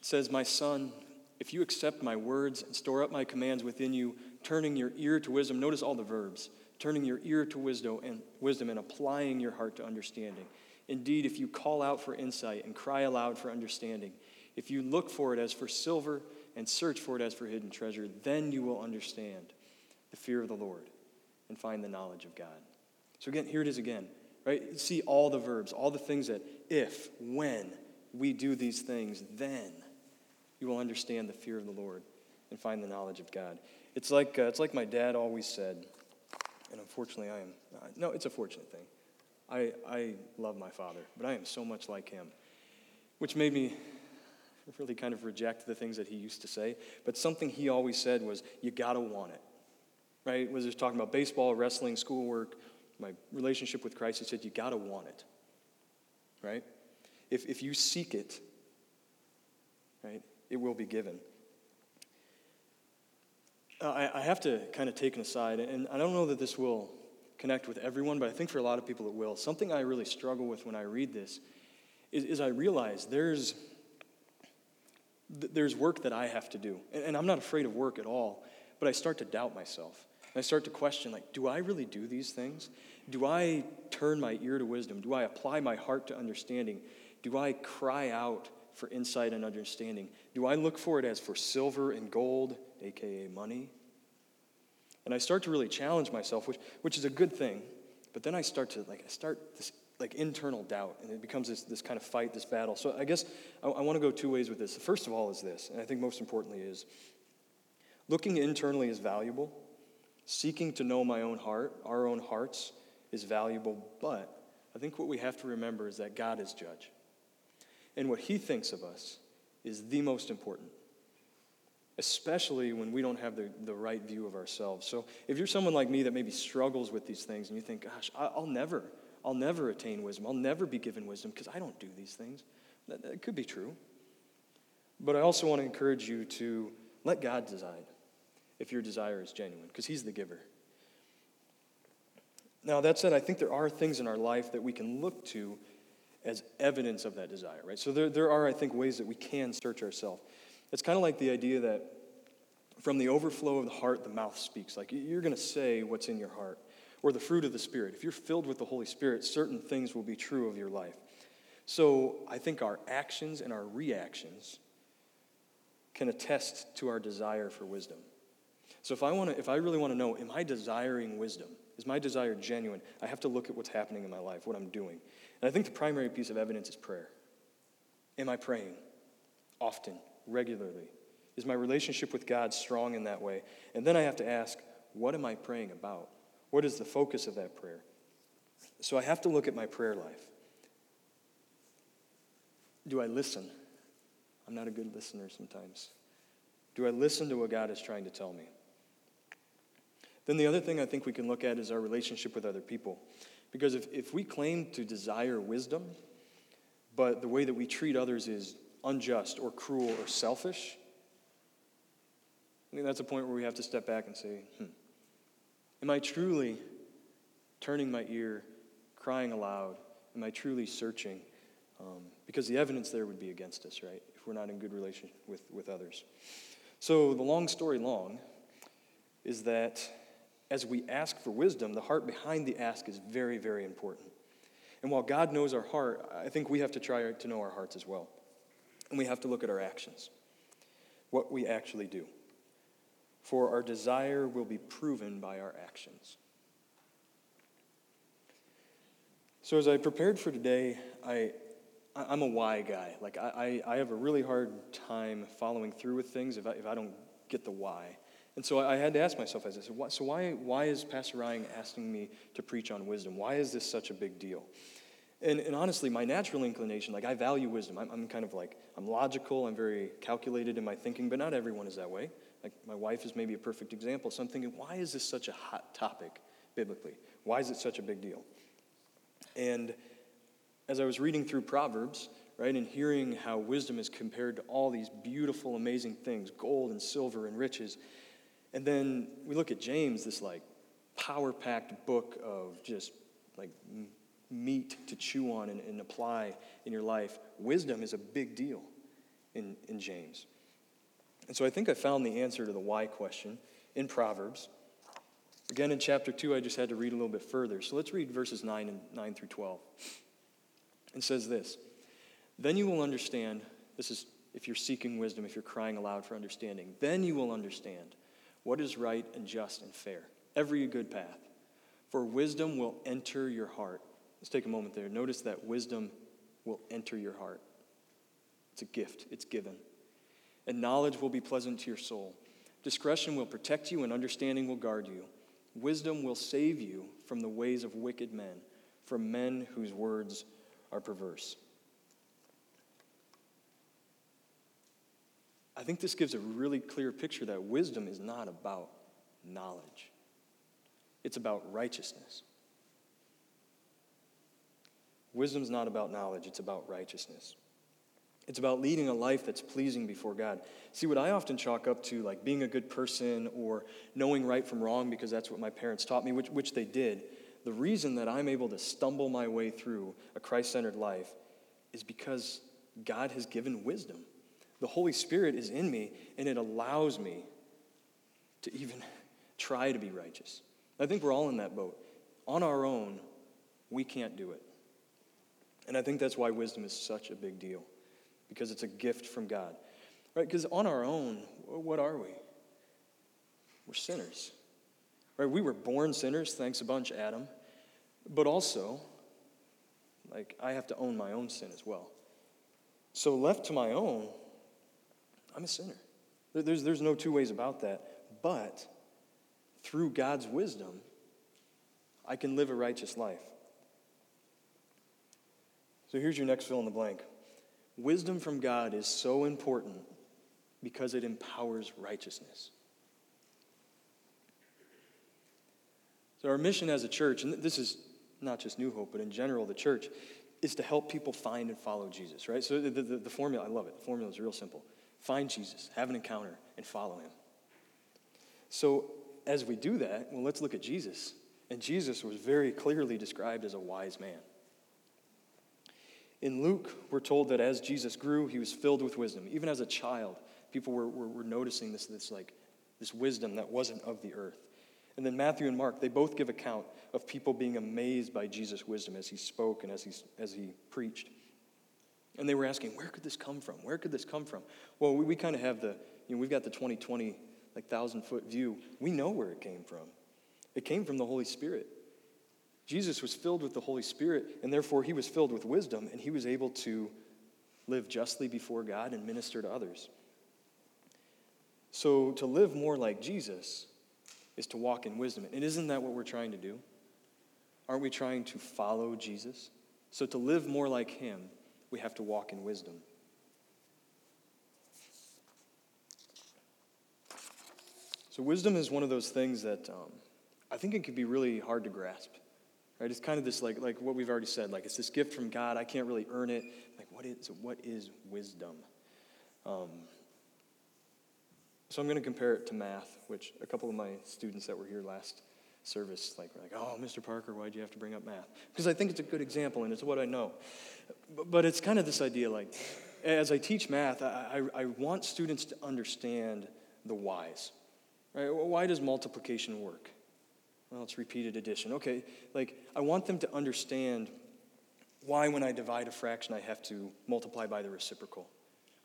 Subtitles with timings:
[0.00, 0.92] says, My son,
[1.38, 5.20] if you accept my words and store up my commands within you, turning your ear
[5.20, 9.40] to wisdom, notice all the verbs turning your ear to wisdom and wisdom and applying
[9.40, 10.44] your heart to understanding.
[10.88, 14.12] Indeed, if you call out for insight and cry aloud for understanding,
[14.56, 16.20] if you look for it as for silver
[16.56, 19.52] and search for it as for hidden treasure, then you will understand
[20.10, 20.90] the fear of the Lord
[21.48, 22.48] and find the knowledge of God.
[23.18, 24.06] So again, here it is again,
[24.44, 24.78] right?
[24.78, 27.72] See all the verbs, all the things that if, when
[28.12, 29.72] we do these things, then
[30.60, 32.02] you will understand the fear of the Lord
[32.50, 33.58] and find the knowledge of God.
[33.94, 35.86] It's like, uh, it's like my dad always said
[36.74, 37.52] and unfortunately, I am.
[37.76, 38.80] Uh, no, it's a fortunate thing.
[39.48, 42.26] I, I love my father, but I am so much like him,
[43.18, 43.74] which made me
[44.80, 46.76] really kind of reject the things that he used to say.
[47.04, 49.40] But something he always said was, you gotta want it.
[50.24, 50.50] Right?
[50.50, 52.56] Was just talking about baseball, wrestling, schoolwork,
[52.98, 54.18] my relationship with Christ.
[54.20, 55.24] He said, you gotta want it.
[56.42, 56.64] Right?
[57.30, 58.38] If, if you seek it,
[60.02, 61.18] right, it will be given.
[63.80, 66.38] Uh, I, I have to kind of take an aside, and I don't know that
[66.38, 66.90] this will
[67.38, 69.36] connect with everyone, but I think for a lot of people it will.
[69.36, 71.40] Something I really struggle with when I read this
[72.12, 73.54] is, is I realize there's,
[75.28, 76.78] there's work that I have to do.
[76.92, 78.44] And, and I'm not afraid of work at all,
[78.80, 80.06] but I start to doubt myself.
[80.34, 82.70] And I start to question, like, do I really do these things?
[83.08, 85.00] Do I turn my ear to wisdom?
[85.00, 86.80] Do I apply my heart to understanding?
[87.22, 90.08] Do I cry out for insight and understanding?
[90.34, 93.70] Do I look for it as for silver and gold, aka money?
[95.04, 97.62] And I start to really challenge myself, which, which is a good thing.
[98.12, 101.48] But then I start to, like, I start this, like, internal doubt, and it becomes
[101.48, 102.74] this, this kind of fight, this battle.
[102.74, 103.24] So I guess
[103.62, 104.76] I, I want to go two ways with this.
[104.76, 106.86] First of all is this, and I think most importantly is
[108.08, 109.52] looking internally is valuable.
[110.26, 112.72] Seeking to know my own heart, our own hearts,
[113.12, 113.86] is valuable.
[114.00, 114.34] But
[114.74, 116.90] I think what we have to remember is that God is judge.
[117.96, 119.18] And what he thinks of us
[119.62, 120.68] is the most important,
[121.98, 124.86] especially when we don't have the, the right view of ourselves.
[124.86, 127.84] So if you're someone like me that maybe struggles with these things and you think,
[127.84, 128.82] gosh, I'll never,
[129.24, 132.42] I'll never attain wisdom, I'll never be given wisdom because I don't do these things,
[132.88, 133.76] that, that could be true.
[135.00, 136.72] But I also want to encourage you to
[137.04, 137.84] let God decide
[138.58, 140.38] if your desire is genuine because he's the giver.
[142.62, 145.24] Now, that said, I think there are things in our life that we can look
[145.26, 145.58] to
[146.24, 147.78] as evidence of that desire, right?
[147.78, 150.22] So there, there are, I think, ways that we can search ourselves.
[150.72, 151.82] It's kind of like the idea that
[152.80, 154.76] from the overflow of the heart, the mouth speaks.
[154.76, 156.58] Like you're going to say what's in your heart.
[157.04, 157.94] or the fruit of the Spirit.
[157.94, 160.94] If you're filled with the Holy Spirit, certain things will be true of your life.
[161.66, 164.58] So I think our actions and our reactions
[165.92, 167.98] can attest to our desire for wisdom.
[168.84, 171.48] So if I want to, if I really want to know, am I desiring wisdom?
[171.78, 172.82] Is my desire genuine?
[173.00, 175.00] I have to look at what's happening in my life, what I'm doing.
[175.40, 177.08] And I think the primary piece of evidence is prayer.
[178.18, 178.74] Am I praying
[179.58, 179.94] often,
[180.26, 180.84] regularly?
[181.38, 183.40] Is my relationship with God strong in that way?
[183.74, 184.58] And then I have to ask,
[184.92, 186.10] what am I praying about?
[186.50, 187.80] What is the focus of that prayer?
[188.82, 190.20] So I have to look at my prayer life.
[192.86, 193.48] Do I listen?
[194.46, 195.88] I'm not a good listener sometimes.
[196.74, 198.44] Do I listen to what God is trying to tell me?
[200.26, 202.60] Then the other thing I think we can look at is our relationship with other
[202.60, 202.98] people.
[203.50, 205.84] Because if, if we claim to desire wisdom,
[206.96, 210.76] but the way that we treat others is unjust or cruel or selfish,
[212.72, 214.64] I think that's a point where we have to step back and say, hmm,
[215.82, 216.58] am I truly
[217.60, 218.42] turning my ear,
[218.96, 219.76] crying aloud?
[220.16, 221.20] Am I truly searching?
[221.78, 224.02] Um, because the evidence there would be against us, right?
[224.16, 226.04] If we're not in good relation with, with others.
[226.80, 228.18] So the long story long
[229.24, 229.88] is that
[230.50, 234.06] as we ask for wisdom, the heart behind the ask is very, very important.
[234.82, 237.50] And while God knows our heart, I think we have to try to know our
[237.50, 238.08] hearts as well.
[238.90, 240.10] And we have to look at our actions,
[241.10, 242.04] what we actually do.
[243.22, 246.18] For our desire will be proven by our actions.
[249.40, 251.32] So, as I prepared for today, I,
[251.96, 252.94] I'm a why guy.
[253.00, 256.66] Like, I, I have a really hard time following through with things if I, if
[256.66, 256.92] I don't
[257.28, 257.96] get the why.
[258.36, 261.18] And so I had to ask myself, as I said, so why, why is Pastor
[261.18, 263.16] Ryan asking me to preach on wisdom?
[263.16, 264.42] Why is this such a big deal?
[265.22, 267.78] And, and honestly, my natural inclination, like I value wisdom.
[267.78, 271.32] I'm, I'm kind of like, I'm logical, I'm very calculated in my thinking, but not
[271.32, 272.10] everyone is that way.
[272.42, 274.10] Like my wife is maybe a perfect example.
[274.10, 276.20] So I'm thinking, why is this such a hot topic
[276.56, 276.94] biblically?
[277.22, 278.22] Why is it such a big deal?
[279.36, 279.74] And
[280.68, 284.70] as I was reading through Proverbs, right, and hearing how wisdom is compared to all
[284.70, 287.78] these beautiful, amazing things gold and silver and riches
[288.54, 290.42] and then we look at James, this like
[290.96, 292.92] power packed book of just
[293.36, 293.50] like
[294.30, 296.34] meat to chew on and, and, apply
[296.64, 297.18] in your life.
[297.38, 298.62] Wisdom is a big deal
[299.34, 300.26] in, in James.
[301.26, 303.38] And so I think I found the answer to the why question
[303.74, 304.48] in Proverbs.
[305.50, 307.60] Again, in chapter 2, I just had to read a little bit further.
[307.60, 309.60] So let's read verses 9 and 9 through 12.
[310.94, 311.56] It says this
[312.38, 313.42] Then you will understand,
[313.76, 317.32] this is if you're seeking wisdom, if you're crying aloud for understanding, then you will
[317.32, 317.94] understand
[318.44, 320.02] what is right and just and fair,
[320.36, 321.18] every good path.
[321.90, 323.80] For wisdom will enter your heart.
[324.20, 324.88] Let's take a moment there.
[324.88, 325.90] Notice that wisdom
[326.44, 327.40] will enter your heart.
[328.52, 329.56] It's a gift, it's given.
[330.46, 332.14] And knowledge will be pleasant to your soul.
[332.62, 335.04] Discretion will protect you, and understanding will guard you.
[335.54, 338.36] Wisdom will save you from the ways of wicked men,
[338.86, 340.24] from men whose words
[340.72, 341.36] are perverse.
[345.56, 348.68] I think this gives a really clear picture that wisdom is not about
[349.24, 349.90] knowledge,
[351.02, 352.22] it's about righteousness.
[355.12, 357.36] Wisdom is not about knowledge, it's about righteousness.
[358.26, 360.40] It's about leading a life that's pleasing before God.
[360.72, 364.46] See, what I often chalk up to, like being a good person or knowing right
[364.46, 367.02] from wrong because that's what my parents taught me, which, which they did.
[367.44, 371.12] The reason that I'm able to stumble my way through a Christ centered life
[371.74, 372.40] is because
[372.84, 373.98] God has given wisdom.
[374.60, 377.24] The Holy Spirit is in me, and it allows me
[378.42, 378.82] to even
[379.38, 380.42] try to be righteous.
[380.78, 381.76] I think we're all in that boat.
[382.26, 383.00] On our own,
[383.70, 384.42] we can't do it.
[385.66, 387.62] And I think that's why wisdom is such a big deal,
[388.28, 389.54] because it's a gift from God.
[390.14, 390.26] Right?
[390.26, 392.08] Because on our own, what are we?
[393.66, 394.32] We're sinners.
[395.16, 395.28] Right?
[395.28, 397.28] We were born sinners, thanks a bunch, Adam.
[398.08, 398.80] But also,
[400.12, 401.90] like, I have to own my own sin as well.
[402.92, 404.08] So, left to my own,
[405.34, 405.76] I'm a sinner.
[406.32, 407.82] There's, there's no two ways about that.
[408.22, 408.66] But
[409.62, 410.80] through God's wisdom,
[412.06, 413.20] I can live a righteous life.
[415.90, 417.02] So here's your next fill in the blank.
[417.76, 419.76] Wisdom from God is so important
[420.62, 422.50] because it empowers righteousness.
[426.22, 427.76] So, our mission as a church, and this is
[428.22, 429.88] not just New Hope, but in general, the church,
[430.40, 432.42] is to help people find and follow Jesus, right?
[432.42, 433.78] So, the, the, the formula, I love it.
[433.78, 434.64] The formula is real simple
[435.04, 437.10] Find Jesus, have an encounter, and follow him.
[438.48, 438.90] So,
[439.26, 441.12] as we do that, well, let's look at Jesus.
[441.50, 444.18] And Jesus was very clearly described as a wise man.
[446.22, 449.24] In Luke, we're told that as Jesus grew, he was filled with wisdom.
[449.30, 450.16] Even as a child,
[450.50, 452.32] people were, were, were noticing this, this, like,
[452.80, 454.40] this wisdom that wasn't of the earth.
[454.96, 458.66] And then Matthew and Mark, they both give account of people being amazed by Jesus'
[458.66, 461.10] wisdom as he spoke and as he, as he preached.
[462.18, 463.56] And they were asking, where could this come from?
[463.62, 464.42] Where could this come from?
[464.78, 465.76] Well, we, we kind of have the,
[466.08, 467.16] you know, we've got the 2020,
[467.54, 468.58] like, thousand foot view.
[468.78, 469.86] We know where it came from.
[470.54, 471.66] It came from the Holy Spirit.
[472.66, 476.00] Jesus was filled with the Holy Spirit, and therefore he was filled with wisdom, and
[476.00, 476.90] he was able to
[477.66, 479.88] live justly before God and minister to others.
[481.72, 483.66] So, to live more like Jesus
[484.36, 485.26] is to walk in wisdom.
[485.32, 486.58] And isn't that what we're trying to do?
[487.68, 489.50] Aren't we trying to follow Jesus?
[489.90, 491.20] So, to live more like him,
[491.74, 492.74] we have to walk in wisdom.
[498.10, 499.90] So, wisdom is one of those things that um,
[500.52, 502.10] I think it can be really hard to grasp.
[502.78, 502.88] Right?
[502.88, 504.52] It's kind of this like like what we've already said.
[504.52, 505.56] Like it's this gift from God.
[505.56, 506.44] I can't really earn it.
[506.78, 508.54] Like what is what is wisdom?
[509.44, 509.70] Um,
[511.70, 514.56] so I'm going to compare it to math, which a couple of my students that
[514.56, 515.22] were here last
[515.64, 517.02] service like were like, "Oh, Mr.
[517.02, 519.64] Parker, why'd you have to bring up math?" Because I think it's a good example
[519.64, 520.32] and it's what I know.
[521.26, 522.54] But, it's kind of this idea like,
[523.02, 526.46] as I teach math, I, I, I want students to understand
[526.84, 527.52] the whys.
[528.12, 528.30] Right?
[528.30, 529.90] Why does multiplication work?
[530.70, 531.72] Well, it's repeated addition.
[531.74, 532.04] Okay,
[532.34, 534.10] like I want them to understand
[535.00, 538.28] why when I divide a fraction I have to multiply by the reciprocal.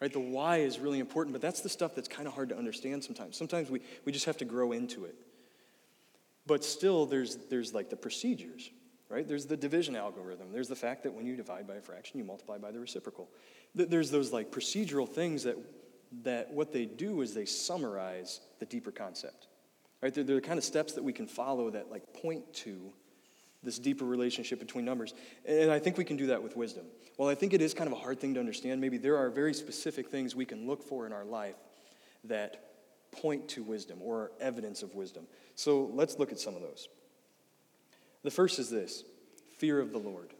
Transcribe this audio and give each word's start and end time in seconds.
Right? 0.01 0.11
The 0.11 0.19
why 0.19 0.57
is 0.57 0.79
really 0.79 0.99
important, 0.99 1.33
but 1.33 1.41
that's 1.41 1.59
the 1.59 1.69
stuff 1.69 1.93
that's 1.93 2.07
kind 2.07 2.27
of 2.27 2.33
hard 2.33 2.49
to 2.49 2.57
understand 2.57 3.03
sometimes. 3.03 3.35
Sometimes 3.35 3.69
we, 3.69 3.81
we 4.05 4.13
just 4.13 4.25
have 4.25 4.37
to 4.37 4.45
grow 4.45 4.71
into 4.71 5.03
it. 5.05 5.15
But 6.49 6.65
still, 6.65 7.05
there's, 7.05 7.35
there's 7.35 7.75
like 7.75 7.91
the 7.91 7.95
procedures, 7.95 8.71
right? 9.07 9.25
There's 9.25 9.45
the 9.45 9.55
division 9.55 9.95
algorithm. 9.95 10.51
There's 10.51 10.67
the 10.67 10.75
fact 10.75 11.03
that 11.03 11.13
when 11.13 11.27
you 11.27 11.35
divide 11.35 11.67
by 11.67 11.75
a 11.75 11.81
fraction, 11.81 12.17
you 12.17 12.25
multiply 12.25 12.57
by 12.57 12.71
the 12.71 12.79
reciprocal. 12.79 13.29
There's 13.75 14.09
those 14.09 14.33
like 14.33 14.49
procedural 14.49 15.07
things 15.07 15.43
that, 15.43 15.57
that 16.23 16.51
what 16.51 16.73
they 16.73 16.85
do 16.85 17.21
is 17.21 17.35
they 17.35 17.45
summarize 17.45 18.41
the 18.57 18.65
deeper 18.65 18.91
concept. 18.91 19.47
Right? 20.01 20.11
They're, 20.11 20.23
they're 20.23 20.41
kind 20.41 20.57
of 20.57 20.63
steps 20.63 20.93
that 20.93 21.03
we 21.03 21.13
can 21.13 21.27
follow 21.27 21.69
that 21.69 21.91
like 21.91 22.13
point 22.13 22.51
to 22.65 22.91
this 23.61 23.77
deeper 23.77 24.05
relationship 24.05 24.57
between 24.57 24.85
numbers. 24.85 25.13
And 25.45 25.69
I 25.69 25.77
think 25.77 25.99
we 25.99 26.03
can 26.03 26.17
do 26.17 26.27
that 26.27 26.41
with 26.41 26.57
wisdom. 26.57 26.85
Well, 27.19 27.29
I 27.29 27.35
think 27.35 27.53
it 27.53 27.61
is 27.61 27.75
kind 27.75 27.87
of 27.87 27.93
a 27.93 28.01
hard 28.01 28.19
thing 28.19 28.33
to 28.33 28.39
understand. 28.39 28.81
Maybe 28.81 28.97
there 28.97 29.17
are 29.17 29.29
very 29.29 29.53
specific 29.53 30.09
things 30.09 30.35
we 30.35 30.45
can 30.45 30.65
look 30.65 30.81
for 30.81 31.05
in 31.05 31.13
our 31.13 31.25
life 31.25 31.57
that 32.23 32.65
point 33.11 33.47
to 33.49 33.63
wisdom 33.63 33.99
or 34.01 34.31
evidence 34.39 34.81
of 34.81 34.95
wisdom. 34.95 35.27
So 35.59 35.91
let's 35.93 36.17
look 36.17 36.31
at 36.31 36.39
some 36.39 36.55
of 36.55 36.61
those. 36.61 36.87
The 38.23 38.31
first 38.31 38.59
is 38.59 38.69
this 38.69 39.03
fear 39.57 39.81
of 39.81 39.91
the 39.91 39.97
Lord. 39.97 40.33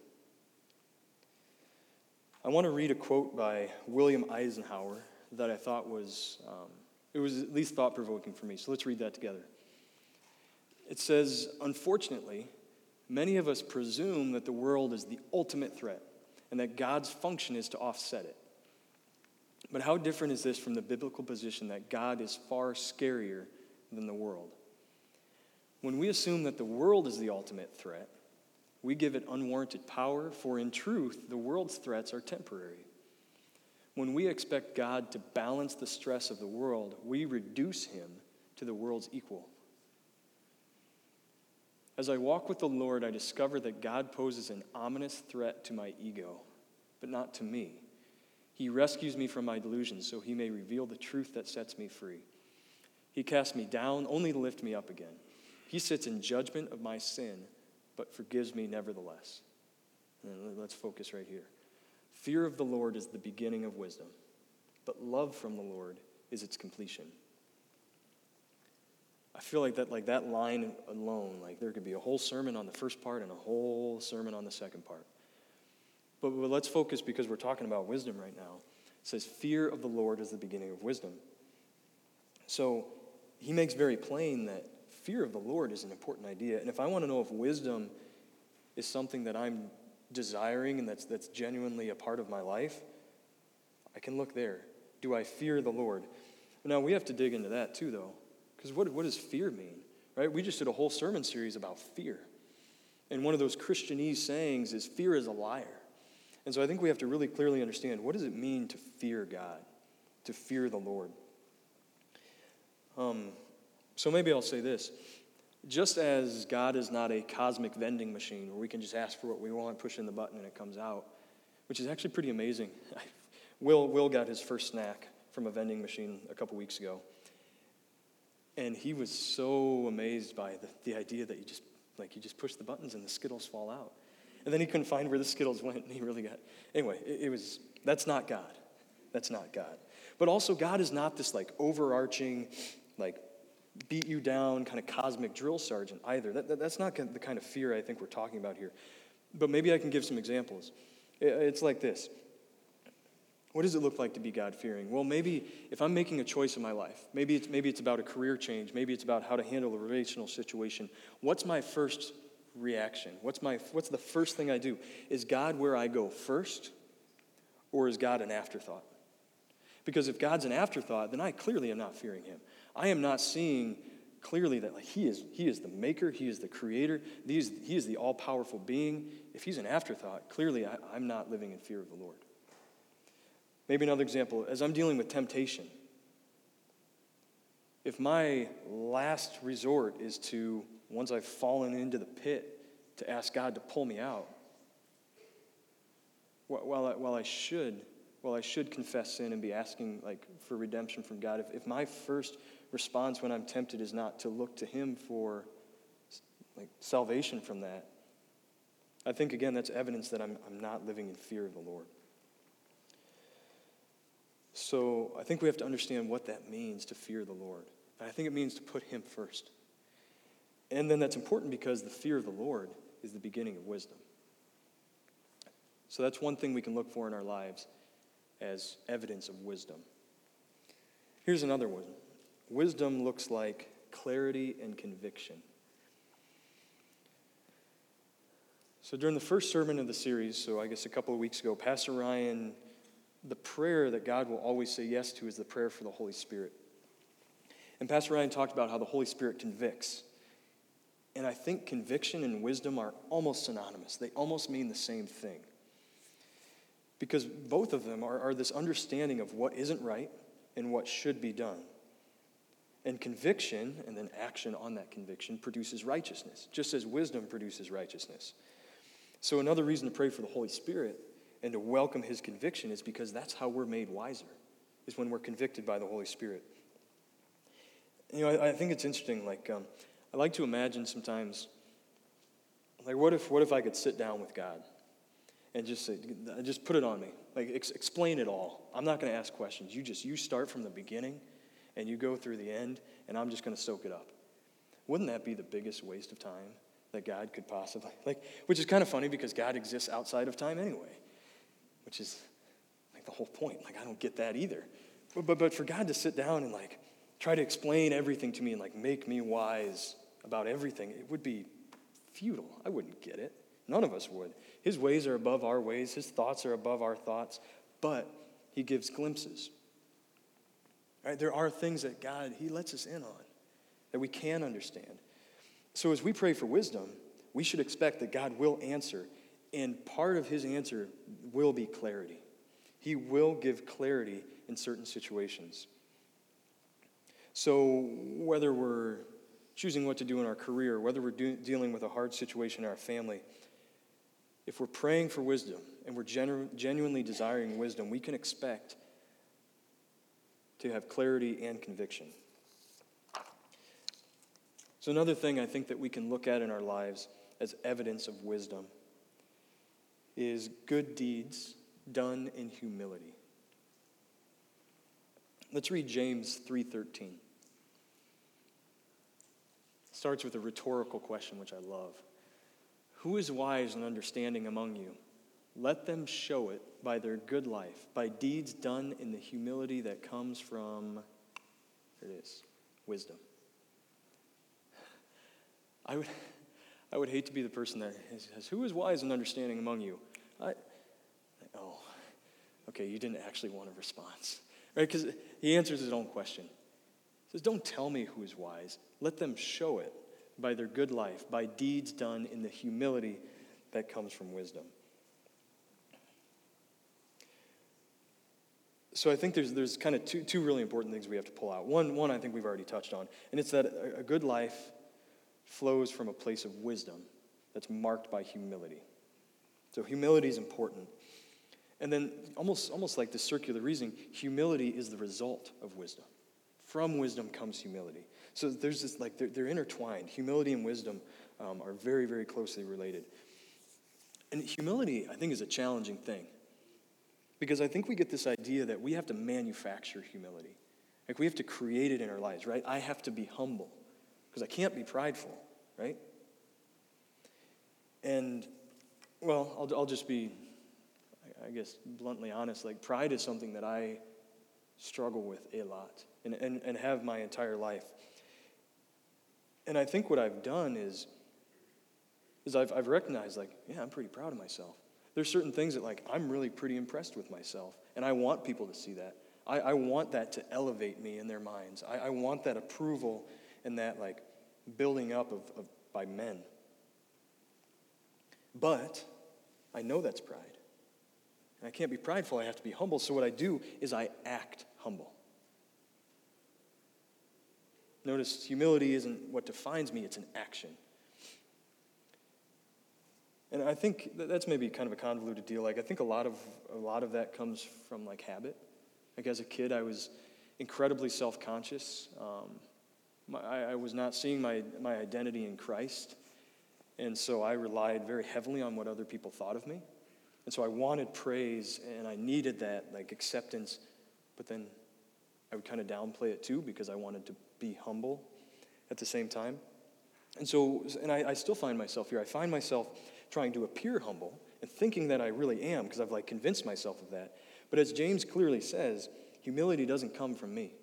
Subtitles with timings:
[2.45, 6.69] I want to read a quote by William Eisenhower that I thought was um,
[7.13, 8.55] it was at least thought provoking for me.
[8.55, 9.41] So let's read that together.
[10.89, 12.47] It says, Unfortunately,
[13.09, 16.01] many of us presume that the world is the ultimate threat
[16.49, 18.37] and that God's function is to offset it.
[19.69, 23.47] But how different is this from the biblical position that God is far scarier
[23.91, 24.53] than the world?
[25.81, 28.09] When we assume that the world is the ultimate threat,
[28.81, 32.85] we give it unwarranted power, for in truth, the world's threats are temporary.
[33.95, 38.09] When we expect God to balance the stress of the world, we reduce him
[38.55, 39.47] to the world's equal.
[41.97, 45.73] As I walk with the Lord, I discover that God poses an ominous threat to
[45.73, 46.39] my ego,
[47.01, 47.73] but not to me.
[48.53, 51.89] He rescues me from my delusions so he may reveal the truth that sets me
[51.89, 52.21] free.
[53.11, 55.15] He casts me down only to lift me up again.
[55.69, 57.37] He sits in judgment of my sin,
[57.95, 59.41] but forgives me nevertheless.
[60.57, 61.43] Let's focus right here.
[62.13, 64.07] Fear of the Lord is the beginning of wisdom,
[64.87, 65.99] but love from the Lord
[66.31, 67.05] is its completion.
[69.35, 72.55] I feel like that, like that line alone, like there could be a whole sermon
[72.55, 75.05] on the first part and a whole sermon on the second part.
[76.19, 78.55] But, but let's focus because we're talking about wisdom right now.
[78.87, 81.11] It says, Fear of the Lord is the beginning of wisdom.
[82.47, 82.87] So
[83.37, 84.65] he makes very plain that
[85.09, 86.59] fear of the Lord is an important idea.
[86.59, 87.89] And if I want to know if wisdom
[88.75, 89.71] is something that I'm
[90.11, 92.75] desiring and that's, that's genuinely a part of my life,
[93.95, 94.61] I can look there.
[95.01, 96.03] Do I fear the Lord?
[96.63, 98.11] Now, we have to dig into that too, though,
[98.55, 99.77] because what, what does fear mean?
[100.15, 100.31] Right?
[100.31, 102.19] We just did a whole sermon series about fear.
[103.09, 105.79] And one of those Christianese sayings is fear is a liar.
[106.45, 108.77] And so I think we have to really clearly understand what does it mean to
[108.77, 109.61] fear God,
[110.25, 111.09] to fear the Lord?
[112.95, 113.29] Um,
[113.99, 114.93] so maybe I'll say this
[115.67, 119.27] just as God is not a cosmic vending machine where we can just ask for
[119.27, 121.03] what we want, push in the button, and it comes out,
[121.67, 122.69] which is actually pretty amazing.
[123.59, 127.01] Will, Will got his first snack from a vending machine a couple weeks ago.
[128.55, 131.63] And he was so amazed by the, the idea that you just
[131.97, 133.91] like you just push the buttons and the Skittles fall out.
[134.45, 136.39] And then he couldn't find where the Skittles went, and he really got
[136.73, 138.57] anyway, it, it was that's not God.
[139.11, 139.77] That's not God.
[140.19, 142.47] But also God is not this like overarching,
[142.97, 143.17] like
[143.87, 146.33] beat you down kind of cosmic drill sergeant either.
[146.33, 148.71] That, that, that's not the kind of fear I think we're talking about here.
[149.33, 150.71] But maybe I can give some examples.
[151.21, 152.09] It's like this
[153.53, 154.89] What does it look like to be God fearing?
[154.89, 157.99] Well, maybe if I'm making a choice in my life, maybe it's, maybe it's about
[157.99, 160.89] a career change, maybe it's about how to handle a relational situation.
[161.21, 162.13] What's my first
[162.55, 163.13] reaction?
[163.21, 164.77] What's, my, what's the first thing I do?
[165.09, 166.71] Is God where I go first,
[167.71, 168.83] or is God an afterthought?
[169.85, 172.39] Because if God's an afterthought, then I clearly am not fearing him.
[172.79, 173.75] I am not seeing
[174.21, 177.51] clearly that like he is he is the maker, he is the creator, he is,
[177.63, 179.11] he is the all-powerful being.
[179.33, 182.15] If he's an afterthought, clearly I, I'm not living in fear of the Lord.
[183.67, 185.67] Maybe another example, as I'm dealing with temptation,
[187.83, 192.65] if my last resort is to, once I've fallen into the pit,
[192.97, 194.27] to ask God to pull me out,
[196.47, 197.81] while I, while I should,
[198.21, 201.67] while I should confess sin and be asking like for redemption from God, if, if
[201.67, 202.37] my first
[202.71, 205.45] response when I'm tempted is not to look to Him for
[206.57, 207.87] like salvation from that,
[209.05, 211.85] I think again that's evidence that I'm, I'm not living in fear of the Lord.
[214.53, 217.65] So I think we have to understand what that means to fear the Lord.
[217.99, 219.51] And I think it means to put Him first.
[220.71, 222.69] And then that's important because the fear of the Lord
[223.01, 223.97] is the beginning of wisdom.
[225.87, 227.67] So that's one thing we can look for in our lives
[228.41, 229.77] as evidence of wisdom.
[231.25, 231.83] Here's another one
[232.49, 235.37] wisdom looks like clarity and conviction.
[238.81, 241.41] So, during the first sermon of the series, so I guess a couple of weeks
[241.41, 242.53] ago, Pastor Ryan,
[243.23, 246.13] the prayer that God will always say yes to is the prayer for the Holy
[246.13, 246.53] Spirit.
[247.79, 250.03] And Pastor Ryan talked about how the Holy Spirit convicts.
[251.15, 255.39] And I think conviction and wisdom are almost synonymous, they almost mean the same thing.
[256.97, 260.09] Because both of them are, are this understanding of what isn't right
[260.57, 261.59] and what should be done.
[262.85, 268.33] And conviction, and then action on that conviction, produces righteousness, just as wisdom produces righteousness.
[269.21, 270.97] So, another reason to pray for the Holy Spirit
[271.43, 274.25] and to welcome his conviction is because that's how we're made wiser,
[274.87, 276.43] is when we're convicted by the Holy Spirit.
[278.13, 279.25] You know, I, I think it's interesting.
[279.25, 279.63] Like, um,
[280.13, 281.47] I like to imagine sometimes,
[282.85, 284.63] like, what if, what if I could sit down with God
[285.53, 285.97] and just say,
[286.43, 287.09] just put it on me.
[287.35, 288.69] Like, ex- explain it all.
[288.73, 289.75] I'm not going to ask questions.
[289.75, 291.19] You just, you start from the beginning
[291.79, 294.07] and you go through the end, and I'm just going to soak it up.
[294.87, 296.51] Wouldn't that be the biggest waste of time
[296.91, 300.35] that God could possibly, like, which is kind of funny because God exists outside of
[300.35, 300.91] time anyway,
[301.85, 302.19] which is
[302.93, 303.63] like the whole point.
[303.63, 304.65] Like, I don't get that either.
[305.15, 306.79] But, but, but for God to sit down and, like,
[307.19, 311.23] try to explain everything to me and, like, make me wise about everything, it would
[311.23, 311.45] be
[312.13, 312.49] futile.
[312.65, 313.33] I wouldn't get it.
[313.67, 314.33] None of us would.
[314.61, 317.39] His ways are above our ways, His thoughts are above our thoughts,
[317.79, 318.11] but
[318.53, 319.49] He gives glimpses.
[321.03, 321.17] Right?
[321.17, 323.23] There are things that God, He lets us in on
[323.91, 324.99] that we can understand.
[325.73, 326.89] So as we pray for wisdom,
[327.33, 329.07] we should expect that God will answer,
[329.53, 330.89] and part of His answer
[331.31, 332.19] will be clarity.
[332.79, 335.67] He will give clarity in certain situations.
[337.33, 338.97] So whether we're
[339.55, 342.63] choosing what to do in our career, whether we're do, dealing with a hard situation
[342.63, 343.21] in our family,
[344.47, 348.75] if we're praying for wisdom and we're genu- genuinely desiring wisdom, we can expect
[350.59, 352.07] to have clarity and conviction.
[354.79, 357.07] So, another thing I think that we can look at in our lives
[357.41, 358.65] as evidence of wisdom
[360.15, 361.55] is good deeds
[361.91, 363.13] done in humility.
[365.51, 367.19] Let's read James 3:13.
[369.91, 371.93] Starts with a rhetorical question which I love.
[372.99, 374.95] Who is wise and understanding among you?
[375.61, 380.01] Let them show it by their good life, by deeds done in the humility that
[380.01, 380.99] comes from,
[382.01, 382.43] it is,
[382.87, 383.17] wisdom.
[385.85, 386.07] I would,
[386.93, 389.81] I would hate to be the person that says, Who is wise and understanding among
[389.81, 389.99] you?
[390.41, 390.53] I,
[391.57, 391.81] oh,
[392.69, 394.39] okay, you didn't actually want a response.
[394.75, 394.87] Right?
[394.87, 395.07] Because
[395.41, 396.45] he answers his own question.
[396.45, 399.93] He says, Don't tell me who is wise, let them show it
[400.37, 403.19] by their good life, by deeds done in the humility
[403.73, 404.63] that comes from wisdom.
[408.93, 411.31] So I think there's, there's kind of two, two really important things we have to
[411.31, 411.65] pull out.
[411.65, 414.55] One, one I think we've already touched on, and it's that a, a good life
[415.45, 417.01] flows from a place of wisdom
[417.53, 418.81] that's marked by humility.
[419.71, 420.87] So humility is important.
[421.79, 426.05] And then almost, almost like the circular reasoning, humility is the result of wisdom.
[426.65, 428.05] From wisdom comes humility.
[428.33, 430.09] So there's this, like, they're, they're intertwined.
[430.09, 431.01] Humility and wisdom
[431.39, 433.05] um, are very, very closely related.
[434.31, 436.25] And humility, I think, is a challenging thing.
[437.39, 440.57] Because I think we get this idea that we have to manufacture humility.
[441.07, 442.63] Like we have to create it in our lives, right?
[442.67, 443.69] I have to be humble
[444.29, 445.35] because I can't be prideful,
[445.77, 445.97] right?
[448.03, 448.47] And,
[449.21, 450.31] well, I'll, I'll just be,
[451.45, 452.63] I guess, bluntly honest.
[452.63, 453.99] Like, pride is something that I
[454.77, 457.83] struggle with a lot and, and, and have my entire life.
[459.67, 461.07] And I think what I've done is,
[462.45, 464.75] is I've, I've recognized, like, yeah, I'm pretty proud of myself.
[465.19, 467.75] There's certain things that, like, I'm really pretty impressed with myself.
[467.97, 469.17] And I want people to see that.
[469.45, 471.83] I, I want that to elevate me in their minds.
[471.83, 473.25] I, I want that approval
[473.65, 474.23] and that like
[474.77, 476.39] building up of, of by men.
[478.57, 479.03] But
[479.75, 480.39] I know that's pride.
[481.59, 482.97] And I can't be prideful, I have to be humble.
[482.97, 485.11] So what I do is I act humble.
[488.05, 490.69] Notice humility isn't what defines me, it's an action.
[493.51, 495.63] And I think that's maybe kind of a convoluted deal.
[495.63, 496.37] Like I think a lot of
[496.71, 498.55] a lot of that comes from like habit.
[499.17, 500.09] Like as a kid, I was
[500.59, 502.09] incredibly self-conscious.
[502.19, 502.59] Um,
[503.27, 506.15] my, I, I was not seeing my my identity in Christ,
[506.99, 509.81] and so I relied very heavily on what other people thought of me.
[510.45, 513.79] And so I wanted praise, and I needed that like acceptance,
[514.37, 514.67] but then
[515.51, 518.21] I would kind of downplay it too because I wanted to be humble
[518.91, 519.57] at the same time.
[520.37, 522.19] And so, and I, I still find myself here.
[522.19, 522.87] I find myself
[523.29, 527.01] trying to appear humble and thinking that I really am because I've like convinced myself
[527.01, 527.35] of that.
[527.69, 529.09] But as James clearly says,
[529.41, 530.73] humility doesn't come from me.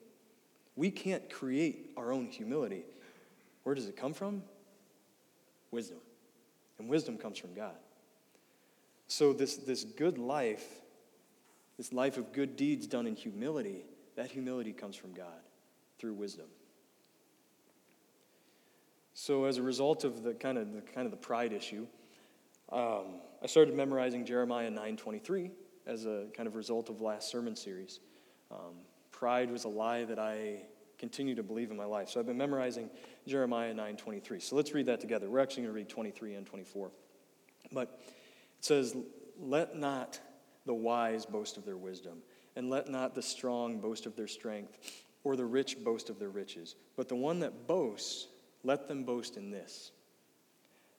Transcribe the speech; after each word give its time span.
We 0.77 0.91
can't 0.91 1.29
create 1.31 1.93
our 1.97 2.13
own 2.13 2.27
humility. 2.27 2.85
Where 3.65 3.75
does 3.75 3.87
it 3.87 3.97
come 3.97 4.13
from? 4.13 4.43
Wisdom. 5.71 5.99
And 6.79 6.89
wisdom 6.89 7.19
comes 7.19 7.39
from 7.39 7.55
God. 7.55 7.75
So, 9.09 9.33
this, 9.33 9.57
this 9.57 9.85
good 9.85 10.19
life, 10.19 10.67
this 11.77 11.93
life 11.93 12.19
of 12.19 12.33
good 12.33 12.57
deeds 12.57 12.87
done 12.87 13.07
in 13.07 13.15
humility, 13.15 13.85
that 14.17 14.31
humility 14.31 14.73
comes 14.73 14.97
from 14.97 15.13
God 15.13 15.41
through 15.99 16.15
wisdom. 16.15 16.47
So, 19.15 19.45
as 19.45 19.59
a 19.59 19.63
result 19.63 20.05
of 20.05 20.23
the 20.23 20.35
kind 20.35 20.59
of 20.59 20.73
the, 20.73 20.81
kind 20.81 21.07
of 21.07 21.13
the 21.13 21.17
pride 21.17 21.53
issue, 21.53 21.87
um, 22.73 23.21
I 23.43 23.47
started 23.47 23.75
memorizing 23.75 24.25
Jeremiah 24.25 24.71
9:23 24.71 25.51
as 25.87 26.05
a 26.05 26.27
kind 26.37 26.47
of 26.47 26.57
result 26.57 26.89
of 26.89 27.01
last 27.01 27.31
sermon 27.31 27.55
series. 27.55 28.01
Um, 28.51 28.75
pride 29.13 29.51
was 29.51 29.65
a 29.65 29.69
lie 29.69 30.05
that 30.05 30.19
I 30.19 30.63
continue 30.99 31.35
to 31.35 31.43
believe 31.43 31.71
in 31.71 31.77
my 31.77 31.85
life. 31.85 32.09
So 32.09 32.19
I've 32.19 32.27
been 32.27 32.39
memorizing 32.39 32.91
Jeremiah 33.27 33.73
9:23. 33.75 34.41
So 34.41 34.57
let's 34.57 34.73
read 34.73 34.87
that 34.87 35.01
together. 35.01 35.31
We're 35.31 35.41
actually 35.41 35.65
going 35.65 35.75
to 35.75 35.79
read 35.79 35.89
23 35.89 36.35
and 36.35 36.47
24. 36.47 36.91
But 37.73 38.01
it 38.59 38.65
says, 38.65 38.97
"Let 39.39 39.77
not 39.77 40.21
the 40.65 40.75
wise 40.75 41.25
boast 41.25 41.57
of 41.57 41.65
their 41.65 41.77
wisdom, 41.77 42.23
and 42.57 42.69
let 42.69 42.89
not 42.89 43.15
the 43.15 43.23
strong 43.23 43.81
boast 43.81 44.07
of 44.07 44.17
their 44.17 44.27
strength, 44.27 45.05
or 45.25 45.37
the 45.37 45.45
rich 45.45 45.83
boast 45.83 46.11
of 46.11 46.19
their 46.19 46.31
riches. 46.31 46.75
But 46.97 47.09
the 47.09 47.17
one 47.17 47.41
that 47.41 47.67
boasts, 47.67 48.29
let 48.65 48.89
them 48.89 49.05
boast 49.05 49.37
in 49.37 49.51
this: 49.51 49.93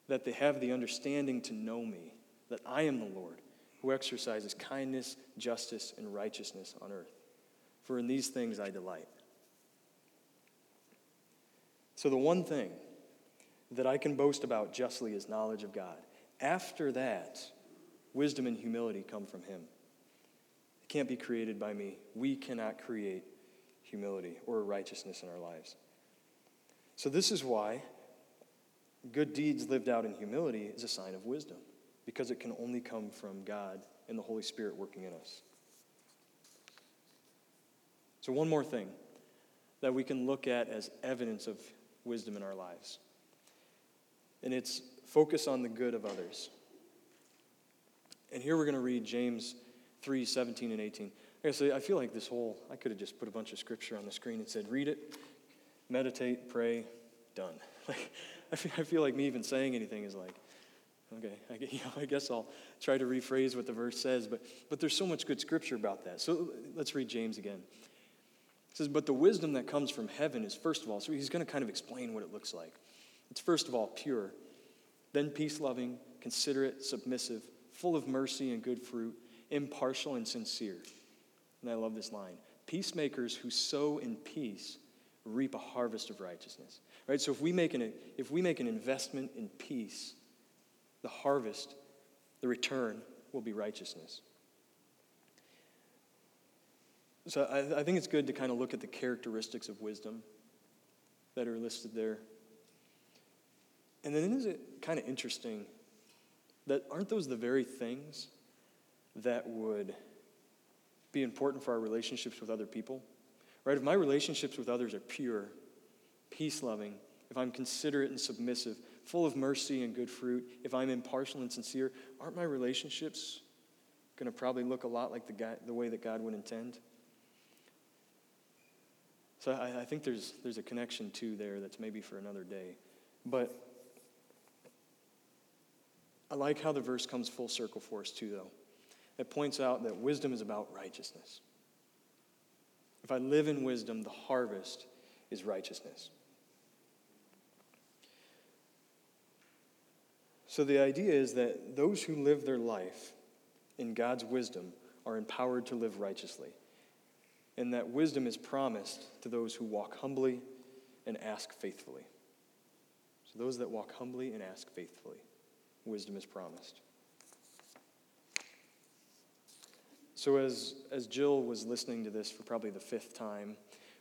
that 0.08 0.26
they 0.26 0.32
have 0.32 0.60
the 0.60 0.72
understanding 0.72 1.42
to 1.42 1.54
know 1.54 1.84
me, 1.84 2.14
that 2.50 2.62
I 2.66 2.84
am 2.84 3.00
the 3.00 3.06
Lord, 3.06 3.42
who 3.82 3.92
exercises 3.92 4.54
kindness, 4.54 5.18
justice, 5.38 5.94
and 5.98 6.14
righteousness 6.14 6.76
on 6.82 6.92
earth. 6.92 7.12
For 7.84 8.00
in 8.00 8.08
these 8.08 8.28
things 8.30 8.60
I 8.60 8.70
delight. 8.70 9.08
So, 11.96 12.10
the 12.10 12.18
one 12.18 12.44
thing 12.44 12.72
that 13.72 13.88
I 13.88 13.98
can 13.98 14.16
boast 14.16 14.44
about 14.44 14.74
justly 14.74 15.14
is 15.14 15.28
knowledge 15.28 15.64
of 15.64 15.74
God. 15.74 15.98
After 16.40 16.92
that, 16.92 17.40
wisdom 18.14 18.46
and 18.46 18.56
humility 18.56 19.04
come 19.10 19.26
from 19.26 19.42
Him. 19.44 19.62
It 20.84 20.90
can't 20.90 21.08
be 21.08 21.16
created 21.16 21.60
by 21.60 21.74
me. 21.74 21.98
We 22.14 22.36
cannot 22.36 22.84
create 22.86 23.24
humility 23.82 24.38
or 24.46 24.64
righteousness 24.64 25.24
in 25.24 25.30
our 25.30 25.40
lives. 25.40 25.76
So, 26.96 27.10
this 27.10 27.32
is 27.32 27.44
why 27.44 27.82
Good 29.12 29.34
deeds 29.34 29.68
lived 29.68 29.90
out 29.90 30.06
in 30.06 30.14
humility 30.14 30.72
is 30.74 30.84
a 30.84 30.88
sign 30.88 31.16
of 31.16 31.26
wisdom 31.26 31.58
because 32.06 32.32
it 32.32 32.40
can 32.40 32.54
only 32.60 32.80
come 32.80 33.10
from 33.10 33.44
God 33.44 33.82
and 34.10 34.18
the 34.18 34.24
Holy 34.24 34.42
Spirit 34.42 34.76
working 34.76 35.04
in 35.04 35.14
us. 35.14 35.42
So, 38.22 38.32
one 38.34 38.50
more 38.50 38.64
thing 38.64 38.90
that 39.82 39.94
we 39.94 40.04
can 40.04 40.26
look 40.26 40.48
at 40.48 40.68
as 40.70 40.90
evidence 41.04 41.48
of 41.48 41.60
wisdom 42.04 42.36
in 42.36 42.44
our 42.44 42.56
lives, 42.56 43.00
and 44.44 44.54
it's 44.54 44.82
focus 45.06 45.48
on 45.48 45.62
the 45.62 45.70
good 45.70 45.94
of 45.94 46.06
others. 46.06 46.50
And 48.32 48.44
here 48.44 48.58
we're 48.58 48.66
going 48.66 48.76
to 48.76 48.82
read 48.82 49.06
James 49.06 49.56
3 50.02 50.26
17 50.26 50.72
and 50.72 50.82
18. 50.82 51.12
I 51.46 51.52
say, 51.52 51.72
I 51.72 51.80
feel 51.80 51.96
like 51.96 52.14
this 52.14 52.28
whole, 52.28 52.58
I 52.70 52.76
could 52.76 52.92
have 52.92 53.00
just 53.00 53.18
put 53.20 53.28
a 53.28 53.32
bunch 53.32 53.54
of 53.54 53.60
scripture 53.60 53.98
on 53.98 54.06
the 54.06 54.12
screen 54.12 54.40
and 54.40 54.48
said, 54.50 54.70
read 54.70 54.90
it, 54.90 55.18
meditate, 55.90 56.50
pray, 56.50 56.86
done. 57.36 57.54
Like, 57.88 58.12
I 58.52 58.56
feel, 58.56 59.02
like 59.02 59.16
me 59.16 59.28
even 59.28 59.44
saying 59.44 59.76
anything 59.76 60.04
is 60.04 60.16
like, 60.16 60.36
okay, 61.18 61.34
I, 61.50 61.54
you 61.70 61.80
know, 61.80 62.02
I 62.02 62.06
guess 62.06 62.32
I'll 62.32 62.48
try 62.80 62.98
to 62.98 63.06
rephrase 63.06 63.56
what 63.56 63.66
the 63.66 63.74
verse 63.74 64.00
says, 64.00 64.28
but, 64.28 64.42
but 64.70 64.80
there's 64.80 64.96
so 64.96 65.06
much 65.06 65.26
good 65.26 65.40
scripture 65.40 65.76
about 65.76 66.06
that. 66.06 66.22
So 66.22 66.50
let's 66.76 66.96
read 66.96 67.08
James 67.08 67.38
again. 67.38 67.62
It 68.72 68.78
says, 68.78 68.88
But 68.88 69.06
the 69.06 69.14
wisdom 69.14 69.54
that 69.54 69.68
comes 69.68 69.90
from 69.90 70.08
heaven 70.08 70.44
is, 70.44 70.56
first 70.56 70.84
of 70.84 70.90
all, 70.90 71.00
so 71.00 71.12
he's 71.12 71.30
going 71.30 71.46
to 71.46 71.52
kind 71.52 71.64
of 71.64 71.70
explain 71.70 72.14
what 72.14 72.24
it 72.24 72.32
looks 72.32 72.54
like. 72.54 72.74
It's 73.30 73.42
first 73.42 73.68
of 73.68 73.76
all 73.76 73.88
pure, 73.88 74.34
then 75.14 75.30
peace 75.30 75.60
loving, 75.60 75.98
considerate, 76.22 76.84
submissive, 76.84 77.42
full 77.74 77.96
of 77.96 78.08
mercy 78.08 78.54
and 78.54 78.62
good 78.62 78.82
fruit, 78.82 79.16
impartial 79.52 80.16
and 80.16 80.28
sincere. 80.28 80.78
And 81.62 81.72
I 81.72 81.76
love 81.76 81.96
this 81.96 82.12
line 82.12 82.38
peacemakers 82.66 83.34
who 83.34 83.50
sow 83.50 83.98
in 84.00 84.16
peace 84.18 84.78
reap 85.26 85.56
a 85.56 85.58
harvest 85.58 86.10
of 86.10 86.20
righteousness. 86.22 86.82
Right? 87.08 87.22
So 87.22 87.32
if 87.32 87.42
we 87.42 87.54
make 87.54 87.74
an, 87.74 87.94
if 88.18 88.30
we 88.32 88.42
make 88.42 88.60
an 88.60 88.68
investment 88.68 89.32
in 89.38 89.48
peace, 89.48 90.14
the 91.02 91.08
harvest, 91.08 91.76
the 92.42 92.48
return 92.48 93.02
will 93.32 93.42
be 93.42 93.54
righteousness. 93.54 94.22
So 97.28 97.44
I, 97.44 97.80
I 97.80 97.84
think 97.84 97.98
it's 97.98 98.08
good 98.08 98.28
to 98.28 98.34
kind 98.34 98.52
of 98.52 98.58
look 98.58 98.74
at 98.74 98.82
the 98.82 98.88
characteristics 98.88 99.70
of 99.70 99.82
wisdom 99.82 100.22
that 101.36 101.48
are 101.48 101.58
listed 101.58 101.94
there. 101.94 102.20
And 104.04 104.16
then 104.16 104.32
isn't 104.34 104.52
it 104.52 104.82
kind 104.82 105.00
of 105.00 105.08
interesting 105.08 105.66
that 106.68 106.86
aren't 106.92 107.10
those 107.10 107.28
the 107.28 107.36
very 107.36 107.64
things 107.64 108.28
that 109.18 109.48
would 109.48 109.96
be 111.12 111.24
important 111.24 111.64
for 111.64 111.74
our 111.74 111.80
relationships 111.80 112.40
with 112.40 112.50
other 112.50 112.66
people? 112.66 113.04
Right? 113.66 113.78
If 113.78 113.84
my 113.84 113.94
relationships 113.94 114.58
with 114.58 114.70
others 114.70 114.94
are 114.94 115.00
pure, 115.00 115.50
peace 116.30 116.64
loving, 116.64 116.96
if 117.30 117.38
I'm 117.38 117.52
considerate 117.52 118.10
and 118.10 118.20
submissive, 118.20 118.78
full 119.06 119.26
of 119.26 119.36
mercy 119.36 119.84
and 119.84 119.96
good 119.96 120.10
fruit, 120.10 120.46
if 120.64 120.74
I'm 120.74 120.90
impartial 120.90 121.42
and 121.42 121.52
sincere, 121.52 121.92
aren't 122.20 122.36
my 122.36 122.44
relationships 122.44 123.42
going 124.18 124.32
to 124.32 124.38
probably 124.38 124.64
look 124.64 124.84
a 124.84 124.88
lot 124.88 125.12
like 125.12 125.28
the, 125.28 125.34
guy, 125.34 125.56
the 125.66 125.74
way 125.74 125.90
that 125.90 126.02
God 126.02 126.22
would 126.22 126.34
intend? 126.34 126.80
So 129.40 129.52
I, 129.52 129.82
I 129.82 129.86
think 129.86 130.04
there's, 130.04 130.34
there's 130.44 130.58
a 130.58 130.64
connection 130.64 131.12
too 131.12 131.36
there 131.36 131.60
that's 131.60 131.80
maybe 131.80 132.02
for 132.02 132.18
another 132.18 132.44
day. 132.44 132.76
But 133.26 133.56
I 136.30 136.36
like 136.36 136.62
how 136.62 136.72
the 136.72 136.82
verse 136.82 137.06
comes 137.06 137.30
full 137.30 137.48
circle 137.48 137.80
for 137.80 138.02
us 138.02 138.12
too, 138.12 138.30
though. 138.30 138.52
It 139.18 139.30
points 139.30 139.60
out 139.60 139.84
that 139.84 139.96
wisdom 139.96 140.34
is 140.34 140.42
about 140.42 140.68
righteousness. 140.76 141.42
If 143.04 143.12
I 143.12 143.18
live 143.18 143.48
in 143.48 143.64
wisdom, 143.64 144.04
the 144.04 144.10
harvest 144.10 144.86
is 145.32 145.44
righteousness. 145.44 146.10
So 150.58 150.64
the 150.64 150.80
idea 150.80 151.14
is 151.14 151.36
that 151.36 151.76
those 151.76 152.02
who 152.02 152.16
live 152.16 152.44
their 152.44 152.58
life 152.58 153.14
in 153.78 153.94
God's 153.94 154.26
wisdom 154.26 154.74
are 155.06 155.16
empowered 155.16 155.68
to 155.68 155.76
live 155.76 156.00
righteously. 156.00 156.50
And 157.60 157.76
that 157.76 157.92
wisdom 157.92 158.26
is 158.26 158.38
promised 158.38 159.22
to 159.22 159.30
those 159.30 159.54
who 159.54 159.66
walk 159.66 160.00
humbly 160.00 160.42
and 161.06 161.16
ask 161.24 161.54
faithfully. 161.54 162.02
So 163.32 163.38
those 163.38 163.60
that 163.60 163.70
walk 163.70 163.94
humbly 164.00 164.34
and 164.34 164.42
ask 164.42 164.68
faithfully, 164.72 165.18
wisdom 165.86 166.18
is 166.18 166.26
promised. 166.26 166.82
So, 170.16 170.38
as, 170.38 170.74
as 170.92 171.06
Jill 171.06 171.44
was 171.44 171.68
listening 171.68 172.04
to 172.06 172.10
this 172.10 172.32
for 172.32 172.42
probably 172.42 172.72
the 172.72 172.80
fifth 172.80 173.16
time, 173.16 173.58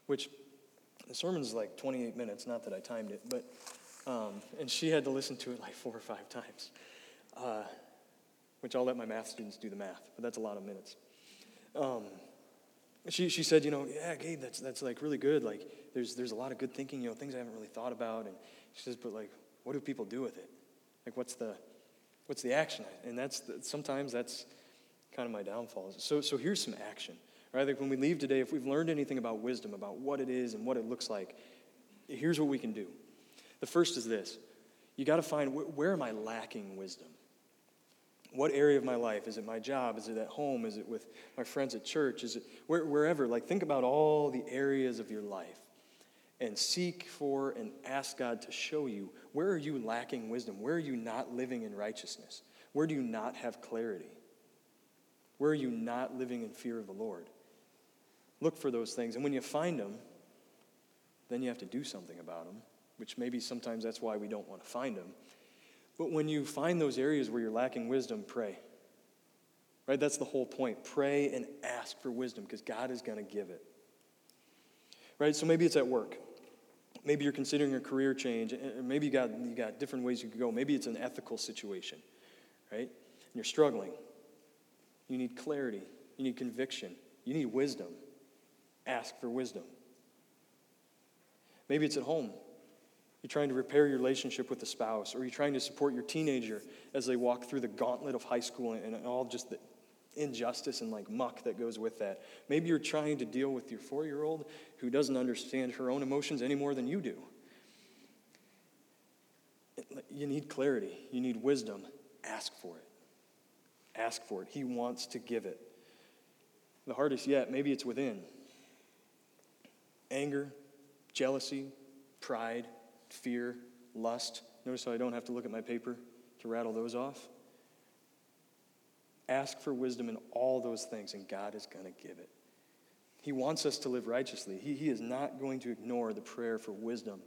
which 0.06 0.30
the 1.06 1.14
sermon's 1.14 1.52
like 1.52 1.76
28 1.76 2.16
minutes, 2.16 2.46
not 2.46 2.64
that 2.64 2.72
I 2.72 2.80
timed 2.80 3.10
it, 3.10 3.20
but, 3.28 3.44
um, 4.06 4.42
and 4.60 4.70
she 4.70 4.90
had 4.90 5.04
to 5.04 5.10
listen 5.10 5.36
to 5.38 5.52
it 5.52 5.60
like 5.60 5.74
four 5.74 5.94
or 5.94 6.00
five 6.00 6.28
times, 6.28 6.70
uh, 7.36 7.62
which 8.60 8.74
I'll 8.74 8.84
let 8.84 8.96
my 8.96 9.06
math 9.06 9.28
students 9.28 9.56
do 9.56 9.68
the 9.68 9.76
math, 9.76 10.00
but 10.16 10.22
that's 10.22 10.38
a 10.38 10.40
lot 10.40 10.56
of 10.56 10.64
minutes. 10.64 10.96
Um, 11.74 12.04
she, 13.08 13.28
she 13.28 13.42
said, 13.42 13.64
you 13.64 13.70
know, 13.70 13.86
yeah, 13.92 14.14
Gabe, 14.16 14.40
that's, 14.40 14.58
that's 14.60 14.82
like 14.82 15.02
really 15.02 15.18
good. 15.18 15.42
Like, 15.44 15.60
there's, 15.94 16.14
there's 16.14 16.32
a 16.32 16.34
lot 16.34 16.52
of 16.52 16.58
good 16.58 16.72
thinking, 16.72 17.00
you 17.00 17.08
know, 17.08 17.14
things 17.14 17.34
I 17.34 17.38
haven't 17.38 17.54
really 17.54 17.68
thought 17.68 17.92
about. 17.92 18.26
And 18.26 18.34
she 18.74 18.82
says, 18.82 18.96
but 18.96 19.12
like, 19.12 19.30
what 19.64 19.74
do 19.74 19.80
people 19.80 20.04
do 20.04 20.20
with 20.20 20.36
it? 20.38 20.48
Like, 21.04 21.16
what's 21.16 21.34
the, 21.34 21.54
what's 22.26 22.42
the 22.42 22.52
action? 22.52 22.84
And 23.04 23.16
that's, 23.16 23.42
sometimes 23.62 24.12
that's 24.12 24.46
kind 25.14 25.26
of 25.26 25.32
my 25.32 25.42
downfall. 25.42 25.94
So, 25.98 26.20
so 26.20 26.36
here's 26.36 26.62
some 26.62 26.74
action. 26.88 27.14
Right? 27.52 27.66
Like 27.66 27.80
when 27.80 27.88
we 27.88 27.96
leave 27.96 28.18
today, 28.18 28.40
if 28.40 28.52
we've 28.52 28.66
learned 28.66 28.90
anything 28.90 29.18
about 29.18 29.38
wisdom, 29.38 29.72
about 29.72 29.98
what 29.98 30.20
it 30.20 30.28
is 30.28 30.54
and 30.54 30.66
what 30.66 30.76
it 30.76 30.84
looks 30.84 31.08
like, 31.08 31.36
here's 32.08 32.38
what 32.38 32.48
we 32.48 32.58
can 32.58 32.72
do. 32.72 32.88
The 33.60 33.66
first 33.66 33.96
is 33.96 34.06
this 34.06 34.38
you 34.96 35.04
got 35.04 35.16
to 35.16 35.22
find 35.22 35.54
where 35.54 35.92
am 35.92 36.02
I 36.02 36.12
lacking 36.12 36.76
wisdom? 36.76 37.08
What 38.32 38.50
area 38.52 38.76
of 38.76 38.84
my 38.84 38.96
life? 38.96 39.28
Is 39.28 39.38
it 39.38 39.46
my 39.46 39.58
job? 39.58 39.96
Is 39.96 40.08
it 40.08 40.18
at 40.18 40.28
home? 40.28 40.64
Is 40.64 40.76
it 40.76 40.88
with 40.88 41.06
my 41.38 41.44
friends 41.44 41.74
at 41.74 41.84
church? 41.84 42.22
Is 42.24 42.36
it 42.36 42.42
where, 42.66 42.84
wherever? 42.84 43.26
Like, 43.26 43.46
think 43.46 43.62
about 43.62 43.84
all 43.84 44.30
the 44.30 44.44
areas 44.48 44.98
of 44.98 45.10
your 45.10 45.22
life 45.22 45.58
and 46.40 46.58
seek 46.58 47.08
for 47.08 47.52
and 47.52 47.70
ask 47.84 48.18
God 48.18 48.42
to 48.42 48.52
show 48.52 48.86
you 48.86 49.10
where 49.32 49.48
are 49.48 49.56
you 49.56 49.78
lacking 49.78 50.28
wisdom? 50.28 50.60
Where 50.60 50.74
are 50.74 50.78
you 50.78 50.96
not 50.96 51.32
living 51.32 51.62
in 51.62 51.74
righteousness? 51.74 52.42
Where 52.72 52.86
do 52.86 52.94
you 52.94 53.02
not 53.02 53.36
have 53.36 53.62
clarity? 53.62 54.10
Where 55.38 55.50
are 55.50 55.54
you 55.54 55.70
not 55.70 56.14
living 56.16 56.42
in 56.42 56.50
fear 56.50 56.78
of 56.78 56.86
the 56.86 56.92
Lord? 56.92 57.28
Look 58.40 58.58
for 58.58 58.70
those 58.70 58.92
things. 58.94 59.14
And 59.14 59.24
when 59.24 59.32
you 59.32 59.40
find 59.40 59.78
them, 59.78 59.94
then 61.28 61.42
you 61.42 61.48
have 61.48 61.58
to 61.58 61.66
do 61.66 61.84
something 61.84 62.18
about 62.18 62.46
them, 62.46 62.56
which 62.96 63.18
maybe 63.18 63.40
sometimes 63.40 63.84
that's 63.84 64.00
why 64.00 64.16
we 64.16 64.28
don't 64.28 64.48
want 64.48 64.62
to 64.62 64.68
find 64.68 64.96
them. 64.96 65.08
But 65.98 66.12
when 66.12 66.28
you 66.28 66.44
find 66.44 66.80
those 66.80 66.98
areas 66.98 67.30
where 67.30 67.40
you're 67.40 67.50
lacking 67.50 67.88
wisdom, 67.88 68.24
pray. 68.26 68.58
Right? 69.86 69.98
That's 69.98 70.16
the 70.16 70.24
whole 70.24 70.46
point. 70.46 70.84
Pray 70.84 71.32
and 71.32 71.46
ask 71.62 72.00
for 72.02 72.10
wisdom 72.10 72.44
because 72.44 72.60
God 72.60 72.90
is 72.90 73.02
going 73.02 73.18
to 73.18 73.24
give 73.24 73.50
it. 73.50 73.62
Right? 75.18 75.34
So 75.34 75.46
maybe 75.46 75.64
it's 75.64 75.76
at 75.76 75.86
work. 75.86 76.16
Maybe 77.04 77.22
you're 77.22 77.32
considering 77.32 77.74
a 77.74 77.80
career 77.80 78.14
change. 78.14 78.52
and 78.52 78.86
Maybe 78.86 79.06
you 79.06 79.12
got, 79.12 79.30
you 79.30 79.54
got 79.54 79.78
different 79.78 80.04
ways 80.04 80.22
you 80.22 80.28
could 80.28 80.40
go. 80.40 80.50
Maybe 80.50 80.74
it's 80.74 80.86
an 80.86 80.96
ethical 80.96 81.38
situation, 81.38 81.98
right? 82.72 82.80
And 82.80 83.34
you're 83.34 83.44
struggling. 83.44 83.92
You 85.08 85.16
need 85.16 85.36
clarity. 85.36 85.82
You 86.16 86.24
need 86.24 86.36
conviction. 86.36 86.96
You 87.24 87.34
need 87.34 87.46
wisdom. 87.46 87.88
Ask 88.86 89.18
for 89.20 89.30
wisdom. 89.30 89.62
Maybe 91.68 91.86
it's 91.86 91.96
at 91.96 92.02
home. 92.02 92.30
You're 93.26 93.32
trying 93.32 93.48
to 93.48 93.56
repair 93.56 93.88
your 93.88 93.98
relationship 93.98 94.48
with 94.48 94.62
a 94.62 94.66
spouse, 94.66 95.12
or 95.12 95.18
you're 95.18 95.30
trying 95.30 95.54
to 95.54 95.58
support 95.58 95.92
your 95.92 96.04
teenager 96.04 96.62
as 96.94 97.06
they 97.06 97.16
walk 97.16 97.50
through 97.50 97.58
the 97.58 97.66
gauntlet 97.66 98.14
of 98.14 98.22
high 98.22 98.38
school 98.38 98.74
and 98.74 99.04
all 99.04 99.24
just 99.24 99.50
the 99.50 99.58
injustice 100.14 100.80
and 100.80 100.92
like 100.92 101.10
muck 101.10 101.42
that 101.42 101.58
goes 101.58 101.76
with 101.76 101.98
that. 101.98 102.22
Maybe 102.48 102.68
you're 102.68 102.78
trying 102.78 103.18
to 103.18 103.24
deal 103.24 103.52
with 103.52 103.68
your 103.68 103.80
four 103.80 104.04
year 104.04 104.22
old 104.22 104.48
who 104.76 104.90
doesn't 104.90 105.16
understand 105.16 105.72
her 105.72 105.90
own 105.90 106.04
emotions 106.04 106.40
any 106.40 106.54
more 106.54 106.72
than 106.72 106.86
you 106.86 107.00
do. 107.00 107.16
You 110.08 110.28
need 110.28 110.48
clarity, 110.48 110.96
you 111.10 111.20
need 111.20 111.42
wisdom. 111.42 111.82
Ask 112.22 112.54
for 112.54 112.76
it. 112.76 112.84
Ask 113.96 114.22
for 114.22 114.42
it. 114.42 114.48
He 114.52 114.62
wants 114.62 115.04
to 115.06 115.18
give 115.18 115.46
it. 115.46 115.60
The 116.86 116.94
hardest 116.94 117.26
yet, 117.26 117.50
maybe 117.50 117.72
it's 117.72 117.84
within 117.84 118.20
anger, 120.12 120.52
jealousy, 121.12 121.72
pride, 122.20 122.68
fear, 123.16 123.56
lust. 123.94 124.42
Notice 124.64 124.84
how 124.84 124.92
I 124.92 124.96
don't 124.96 125.12
have 125.12 125.24
to 125.24 125.32
look 125.32 125.44
at 125.44 125.50
my 125.50 125.60
paper 125.60 125.96
to 126.40 126.48
rattle 126.48 126.72
those 126.72 126.94
off. 126.94 127.18
Ask 129.28 129.60
for 129.60 129.74
wisdom 129.74 130.08
in 130.08 130.18
all 130.32 130.60
those 130.60 130.84
things, 130.84 131.14
and 131.14 131.28
God 131.28 131.54
is 131.54 131.66
going 131.66 131.84
to 131.84 131.90
give 131.90 132.18
it. 132.18 132.28
He 133.22 133.32
wants 133.32 133.66
us 133.66 133.78
to 133.78 133.88
live 133.88 134.06
righteously. 134.06 134.58
He, 134.58 134.74
he 134.74 134.88
is 134.88 135.00
not 135.00 135.40
going 135.40 135.58
to 135.60 135.70
ignore 135.70 136.12
the 136.12 136.20
prayer 136.20 136.58
for 136.58 136.72
wisdom 136.72 137.20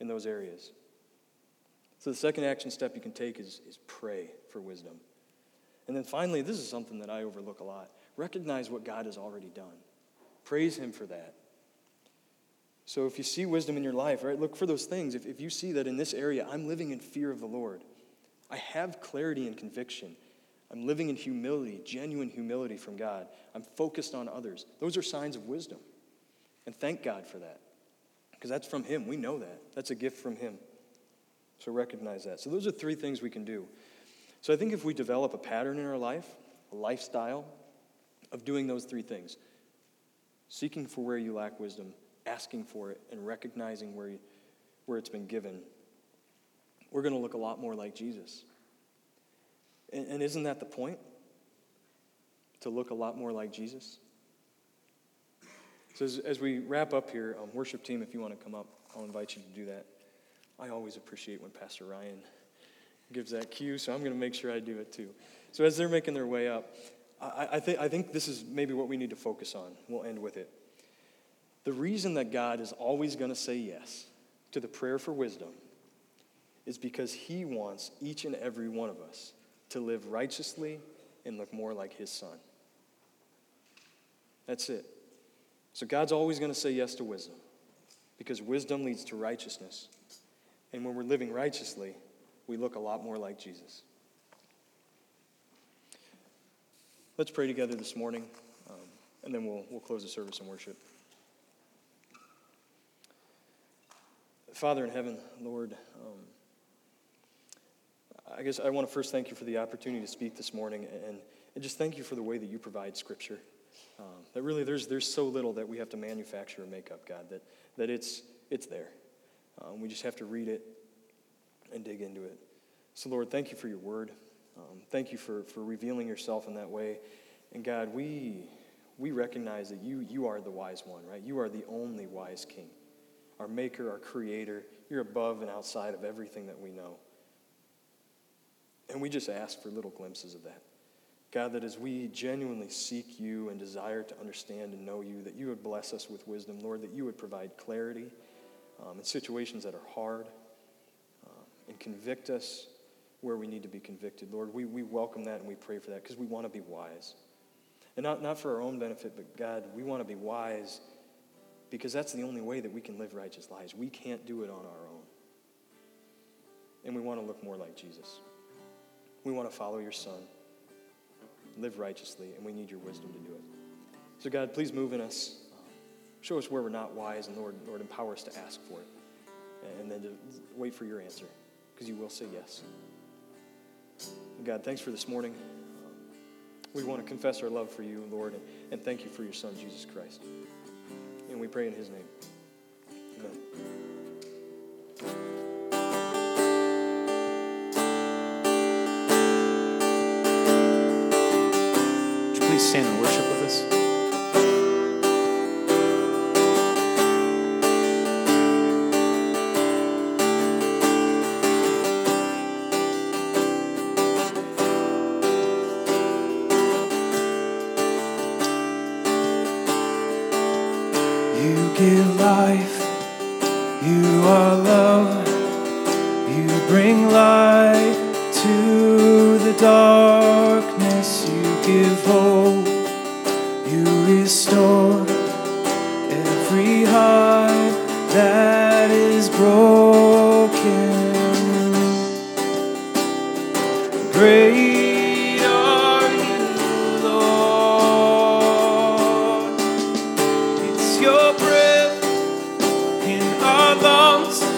in 0.00 0.08
those 0.08 0.24
areas. 0.24 0.72
So, 1.98 2.10
the 2.10 2.16
second 2.16 2.44
action 2.44 2.70
step 2.70 2.94
you 2.94 3.02
can 3.02 3.12
take 3.12 3.38
is, 3.38 3.60
is 3.68 3.78
pray 3.86 4.30
for 4.50 4.60
wisdom. 4.60 4.94
And 5.86 5.96
then 5.96 6.04
finally, 6.04 6.40
this 6.40 6.58
is 6.58 6.68
something 6.68 6.98
that 7.00 7.10
I 7.10 7.22
overlook 7.22 7.60
a 7.60 7.64
lot 7.64 7.90
recognize 8.16 8.70
what 8.70 8.84
God 8.84 9.06
has 9.06 9.16
already 9.16 9.50
done, 9.54 9.76
praise 10.44 10.76
Him 10.76 10.92
for 10.92 11.06
that. 11.06 11.34
So 12.84 13.06
if 13.06 13.16
you 13.16 13.24
see 13.24 13.46
wisdom 13.46 13.76
in 13.76 13.84
your 13.84 13.92
life, 13.92 14.24
right, 14.24 14.38
look 14.38 14.56
for 14.56 14.66
those 14.66 14.86
things. 14.86 15.14
If, 15.14 15.26
if 15.26 15.40
you 15.40 15.50
see 15.50 15.72
that 15.72 15.86
in 15.86 15.96
this 15.96 16.14
area, 16.14 16.46
I'm 16.50 16.66
living 16.66 16.90
in 16.90 16.98
fear 16.98 17.30
of 17.30 17.40
the 17.40 17.46
Lord, 17.46 17.82
I 18.50 18.56
have 18.56 19.00
clarity 19.00 19.46
and 19.46 19.56
conviction. 19.56 20.16
I'm 20.70 20.86
living 20.86 21.08
in 21.08 21.16
humility, 21.16 21.80
genuine 21.84 22.30
humility 22.30 22.76
from 22.76 22.96
God. 22.96 23.26
I'm 23.54 23.62
focused 23.62 24.14
on 24.14 24.28
others. 24.28 24.66
Those 24.80 24.96
are 24.96 25.02
signs 25.02 25.36
of 25.36 25.44
wisdom. 25.44 25.78
And 26.66 26.74
thank 26.74 27.02
God 27.02 27.26
for 27.26 27.38
that. 27.38 27.60
Because 28.32 28.50
that's 28.50 28.66
from 28.66 28.82
Him. 28.84 29.06
We 29.06 29.16
know 29.16 29.38
that. 29.38 29.62
That's 29.74 29.90
a 29.90 29.94
gift 29.94 30.16
from 30.16 30.36
Him. 30.36 30.54
So 31.58 31.72
recognize 31.72 32.24
that. 32.24 32.40
So 32.40 32.50
those 32.50 32.66
are 32.66 32.72
three 32.72 32.94
things 32.94 33.22
we 33.22 33.30
can 33.30 33.44
do. 33.44 33.68
So 34.40 34.52
I 34.52 34.56
think 34.56 34.72
if 34.72 34.84
we 34.84 34.94
develop 34.94 35.34
a 35.34 35.38
pattern 35.38 35.78
in 35.78 35.86
our 35.86 35.98
life, 35.98 36.26
a 36.72 36.74
lifestyle 36.74 37.44
of 38.32 38.44
doing 38.44 38.66
those 38.66 38.84
three 38.84 39.02
things 39.02 39.36
seeking 40.48 40.86
for 40.86 41.02
where 41.02 41.16
you 41.16 41.32
lack 41.32 41.58
wisdom, 41.60 41.94
asking 42.26 42.64
for 42.64 42.90
it 42.90 43.00
and 43.10 43.26
recognizing 43.26 43.94
where, 43.94 44.10
where 44.86 44.98
it's 44.98 45.08
been 45.08 45.26
given, 45.26 45.60
we're 46.90 47.02
going 47.02 47.14
to 47.14 47.20
look 47.20 47.34
a 47.34 47.38
lot 47.38 47.60
more 47.60 47.74
like 47.74 47.94
Jesus. 47.94 48.44
And, 49.92 50.06
and 50.06 50.22
isn't 50.22 50.42
that 50.44 50.60
the 50.60 50.66
point? 50.66 50.98
To 52.60 52.70
look 52.70 52.90
a 52.90 52.94
lot 52.94 53.18
more 53.18 53.32
like 53.32 53.52
Jesus? 53.52 53.98
So, 55.94 56.04
as, 56.04 56.18
as 56.20 56.40
we 56.40 56.60
wrap 56.60 56.94
up 56.94 57.10
here, 57.10 57.36
um, 57.42 57.48
worship 57.52 57.82
team, 57.82 58.02
if 58.02 58.14
you 58.14 58.20
want 58.20 58.38
to 58.38 58.42
come 58.42 58.54
up, 58.54 58.66
I'll 58.94 59.04
invite 59.04 59.36
you 59.36 59.42
to 59.42 59.48
do 59.48 59.66
that. 59.66 59.84
I 60.58 60.68
always 60.68 60.96
appreciate 60.96 61.42
when 61.42 61.50
Pastor 61.50 61.84
Ryan 61.84 62.18
gives 63.12 63.32
that 63.32 63.50
cue, 63.50 63.78
so 63.78 63.92
I'm 63.92 63.98
going 63.98 64.12
to 64.12 64.18
make 64.18 64.34
sure 64.34 64.52
I 64.52 64.60
do 64.60 64.78
it 64.78 64.92
too. 64.92 65.08
So, 65.50 65.64
as 65.64 65.76
they're 65.76 65.88
making 65.88 66.14
their 66.14 66.26
way 66.26 66.48
up, 66.48 66.76
I, 67.20 67.48
I, 67.52 67.60
th- 67.60 67.78
I 67.78 67.88
think 67.88 68.12
this 68.12 68.28
is 68.28 68.44
maybe 68.48 68.74
what 68.74 68.88
we 68.88 68.96
need 68.96 69.10
to 69.10 69.16
focus 69.16 69.54
on. 69.54 69.72
We'll 69.88 70.04
end 70.04 70.18
with 70.18 70.36
it. 70.36 70.50
The 71.64 71.72
reason 71.72 72.14
that 72.14 72.32
God 72.32 72.60
is 72.60 72.72
always 72.72 73.16
going 73.16 73.30
to 73.30 73.36
say 73.36 73.56
yes 73.56 74.06
to 74.52 74.60
the 74.60 74.68
prayer 74.68 74.98
for 74.98 75.12
wisdom 75.12 75.50
is 76.66 76.78
because 76.78 77.12
He 77.12 77.44
wants 77.44 77.90
each 78.00 78.24
and 78.24 78.34
every 78.36 78.68
one 78.68 78.88
of 78.88 79.00
us 79.00 79.32
to 79.70 79.80
live 79.80 80.06
righteously 80.06 80.80
and 81.24 81.38
look 81.38 81.52
more 81.52 81.72
like 81.72 81.96
His 81.96 82.10
Son. 82.10 82.38
That's 84.46 84.68
it. 84.68 84.84
So 85.72 85.86
God's 85.86 86.12
always 86.12 86.38
going 86.38 86.50
to 86.50 86.58
say 86.58 86.72
yes 86.72 86.94
to 86.96 87.04
wisdom 87.04 87.36
because 88.18 88.42
wisdom 88.42 88.84
leads 88.84 89.04
to 89.06 89.16
righteousness. 89.16 89.88
And 90.72 90.84
when 90.84 90.94
we're 90.94 91.02
living 91.02 91.32
righteously, 91.32 91.96
we 92.46 92.56
look 92.56 92.74
a 92.74 92.78
lot 92.78 93.02
more 93.02 93.16
like 93.16 93.38
Jesus. 93.38 93.82
Let's 97.18 97.30
pray 97.30 97.46
together 97.46 97.74
this 97.74 97.94
morning, 97.94 98.24
um, 98.68 98.76
and 99.24 99.34
then 99.34 99.46
we'll, 99.46 99.64
we'll 99.70 99.80
close 99.80 100.02
the 100.02 100.08
service 100.08 100.40
and 100.40 100.48
worship. 100.48 100.76
Father 104.52 104.84
in 104.84 104.90
heaven, 104.90 105.18
Lord, 105.40 105.74
um, 106.04 106.18
I 108.36 108.42
guess 108.42 108.60
I 108.60 108.68
want 108.68 108.86
to 108.86 108.92
first 108.92 109.10
thank 109.10 109.30
you 109.30 109.36
for 109.36 109.44
the 109.44 109.58
opportunity 109.58 110.04
to 110.04 110.10
speak 110.10 110.36
this 110.36 110.52
morning 110.52 110.86
and, 111.06 111.18
and 111.54 111.62
just 111.62 111.78
thank 111.78 111.96
you 111.96 112.04
for 112.04 112.14
the 112.14 112.22
way 112.22 112.38
that 112.38 112.48
you 112.48 112.58
provide 112.58 112.96
Scripture. 112.96 113.38
Um, 113.98 114.24
that 114.34 114.42
really 114.42 114.62
there's, 114.62 114.86
there's 114.86 115.12
so 115.12 115.26
little 115.26 115.54
that 115.54 115.68
we 115.68 115.78
have 115.78 115.88
to 115.90 115.96
manufacture 115.96 116.62
or 116.62 116.66
make 116.66 116.90
up, 116.90 117.06
God, 117.08 117.30
that, 117.30 117.42
that 117.76 117.88
it's, 117.88 118.22
it's 118.50 118.66
there. 118.66 118.88
Um, 119.62 119.80
we 119.80 119.88
just 119.88 120.02
have 120.02 120.16
to 120.16 120.26
read 120.26 120.48
it 120.48 120.62
and 121.74 121.82
dig 121.82 122.02
into 122.02 122.22
it. 122.22 122.38
So, 122.94 123.08
Lord, 123.08 123.30
thank 123.30 123.50
you 123.50 123.56
for 123.56 123.68
your 123.68 123.78
word. 123.78 124.10
Um, 124.58 124.80
thank 124.90 125.12
you 125.12 125.18
for, 125.18 125.44
for 125.44 125.64
revealing 125.64 126.06
yourself 126.06 126.46
in 126.46 126.54
that 126.54 126.68
way. 126.68 126.98
And 127.54 127.64
God, 127.64 127.92
we, 127.94 128.44
we 128.98 129.12
recognize 129.12 129.70
that 129.70 129.82
you, 129.82 130.00
you 130.00 130.26
are 130.26 130.40
the 130.40 130.50
wise 130.50 130.82
one, 130.84 131.06
right? 131.06 131.22
You 131.22 131.38
are 131.38 131.48
the 131.48 131.64
only 131.68 132.06
wise 132.06 132.44
king 132.44 132.68
our 133.42 133.48
maker, 133.48 133.90
our 133.90 133.98
creator. 133.98 134.64
You're 134.88 135.00
above 135.00 135.42
and 135.42 135.50
outside 135.50 135.94
of 135.94 136.04
everything 136.04 136.46
that 136.46 136.58
we 136.60 136.70
know. 136.70 136.96
And 138.90 139.00
we 139.00 139.08
just 139.08 139.28
ask 139.28 139.62
for 139.62 139.68
little 139.68 139.90
glimpses 139.90 140.34
of 140.34 140.44
that. 140.44 140.62
God, 141.32 141.52
that 141.52 141.64
as 141.64 141.78
we 141.78 142.08
genuinely 142.08 142.68
seek 142.68 143.18
you 143.18 143.48
and 143.48 143.58
desire 143.58 144.02
to 144.02 144.20
understand 144.20 144.74
and 144.74 144.84
know 144.84 145.00
you, 145.00 145.22
that 145.22 145.34
you 145.34 145.48
would 145.48 145.62
bless 145.62 145.92
us 145.92 146.08
with 146.08 146.26
wisdom, 146.28 146.60
Lord, 146.60 146.82
that 146.82 146.92
you 146.92 147.04
would 147.04 147.16
provide 147.16 147.56
clarity 147.56 148.06
um, 148.80 148.98
in 148.98 149.04
situations 149.04 149.64
that 149.64 149.74
are 149.74 149.86
hard 149.94 150.26
um, 151.26 151.44
and 151.68 151.80
convict 151.80 152.28
us 152.28 152.66
where 153.22 153.36
we 153.36 153.46
need 153.46 153.62
to 153.62 153.68
be 153.68 153.80
convicted. 153.80 154.30
Lord, 154.32 154.52
we, 154.52 154.66
we 154.66 154.82
welcome 154.82 155.24
that 155.24 155.40
and 155.40 155.48
we 155.48 155.54
pray 155.54 155.78
for 155.78 155.90
that 155.90 156.02
because 156.02 156.16
we 156.16 156.26
want 156.26 156.44
to 156.44 156.50
be 156.50 156.60
wise. 156.60 157.14
And 157.96 158.04
not, 158.04 158.22
not 158.22 158.38
for 158.38 158.54
our 158.54 158.60
own 158.60 158.78
benefit, 158.78 159.14
but 159.16 159.36
God, 159.36 159.64
we 159.74 159.82
want 159.82 160.00
to 160.00 160.04
be 160.06 160.14
wise 160.14 160.80
because 161.72 161.90
that's 161.90 162.12
the 162.12 162.22
only 162.22 162.42
way 162.42 162.60
that 162.60 162.70
we 162.70 162.82
can 162.82 162.98
live 162.98 163.14
righteous 163.14 163.50
lives. 163.50 163.74
We 163.74 163.88
can't 163.88 164.24
do 164.26 164.42
it 164.42 164.50
on 164.50 164.58
our 164.58 164.86
own. 164.92 165.00
And 166.84 166.94
we 166.94 167.00
want 167.00 167.18
to 167.18 167.26
look 167.26 167.42
more 167.42 167.56
like 167.56 167.74
Jesus. 167.74 168.20
We 169.24 169.32
want 169.32 169.50
to 169.50 169.56
follow 169.56 169.78
your 169.78 169.90
son, 169.90 170.18
live 171.56 171.78
righteously, 171.78 172.28
and 172.36 172.44
we 172.44 172.52
need 172.52 172.70
your 172.70 172.78
wisdom 172.80 173.10
to 173.14 173.18
do 173.20 173.34
it. 173.34 173.40
So, 174.18 174.28
God, 174.28 174.52
please 174.52 174.70
move 174.70 174.92
in 174.92 175.00
us. 175.00 175.38
Show 176.20 176.38
us 176.38 176.50
where 176.50 176.60
we're 176.60 176.68
not 176.68 176.92
wise, 176.92 177.28
and 177.28 177.36
Lord, 177.38 177.54
Lord, 177.66 177.80
empower 177.80 178.12
us 178.12 178.22
to 178.24 178.38
ask 178.40 178.60
for 178.68 178.78
it. 178.78 178.86
And 179.80 179.90
then 179.90 180.02
to 180.02 180.10
wait 180.54 180.74
for 180.74 180.84
your 180.84 181.00
answer, 181.00 181.24
because 181.74 181.88
you 181.88 181.94
will 181.94 182.10
say 182.10 182.26
yes. 182.34 182.60
And 184.36 184.44
God, 184.44 184.62
thanks 184.62 184.82
for 184.82 184.90
this 184.90 185.08
morning. 185.08 185.34
We 186.74 186.84
want 186.84 187.00
to 187.00 187.08
confess 187.08 187.42
our 187.42 187.48
love 187.48 187.70
for 187.70 187.82
you, 187.82 188.06
Lord, 188.10 188.34
and, 188.34 188.42
and 188.72 188.84
thank 188.84 189.04
you 189.04 189.10
for 189.10 189.22
your 189.22 189.32
Son, 189.32 189.54
Jesus 189.58 189.86
Christ. 189.90 190.20
And 191.32 191.40
we 191.40 191.48
pray 191.48 191.66
in 191.66 191.72
his 191.72 191.88
name. 191.88 192.04
Amen. 193.18 193.38
please 202.34 202.68
stand 202.68 202.86
and 202.86 203.00
worship 203.00 203.21
in 253.84 254.51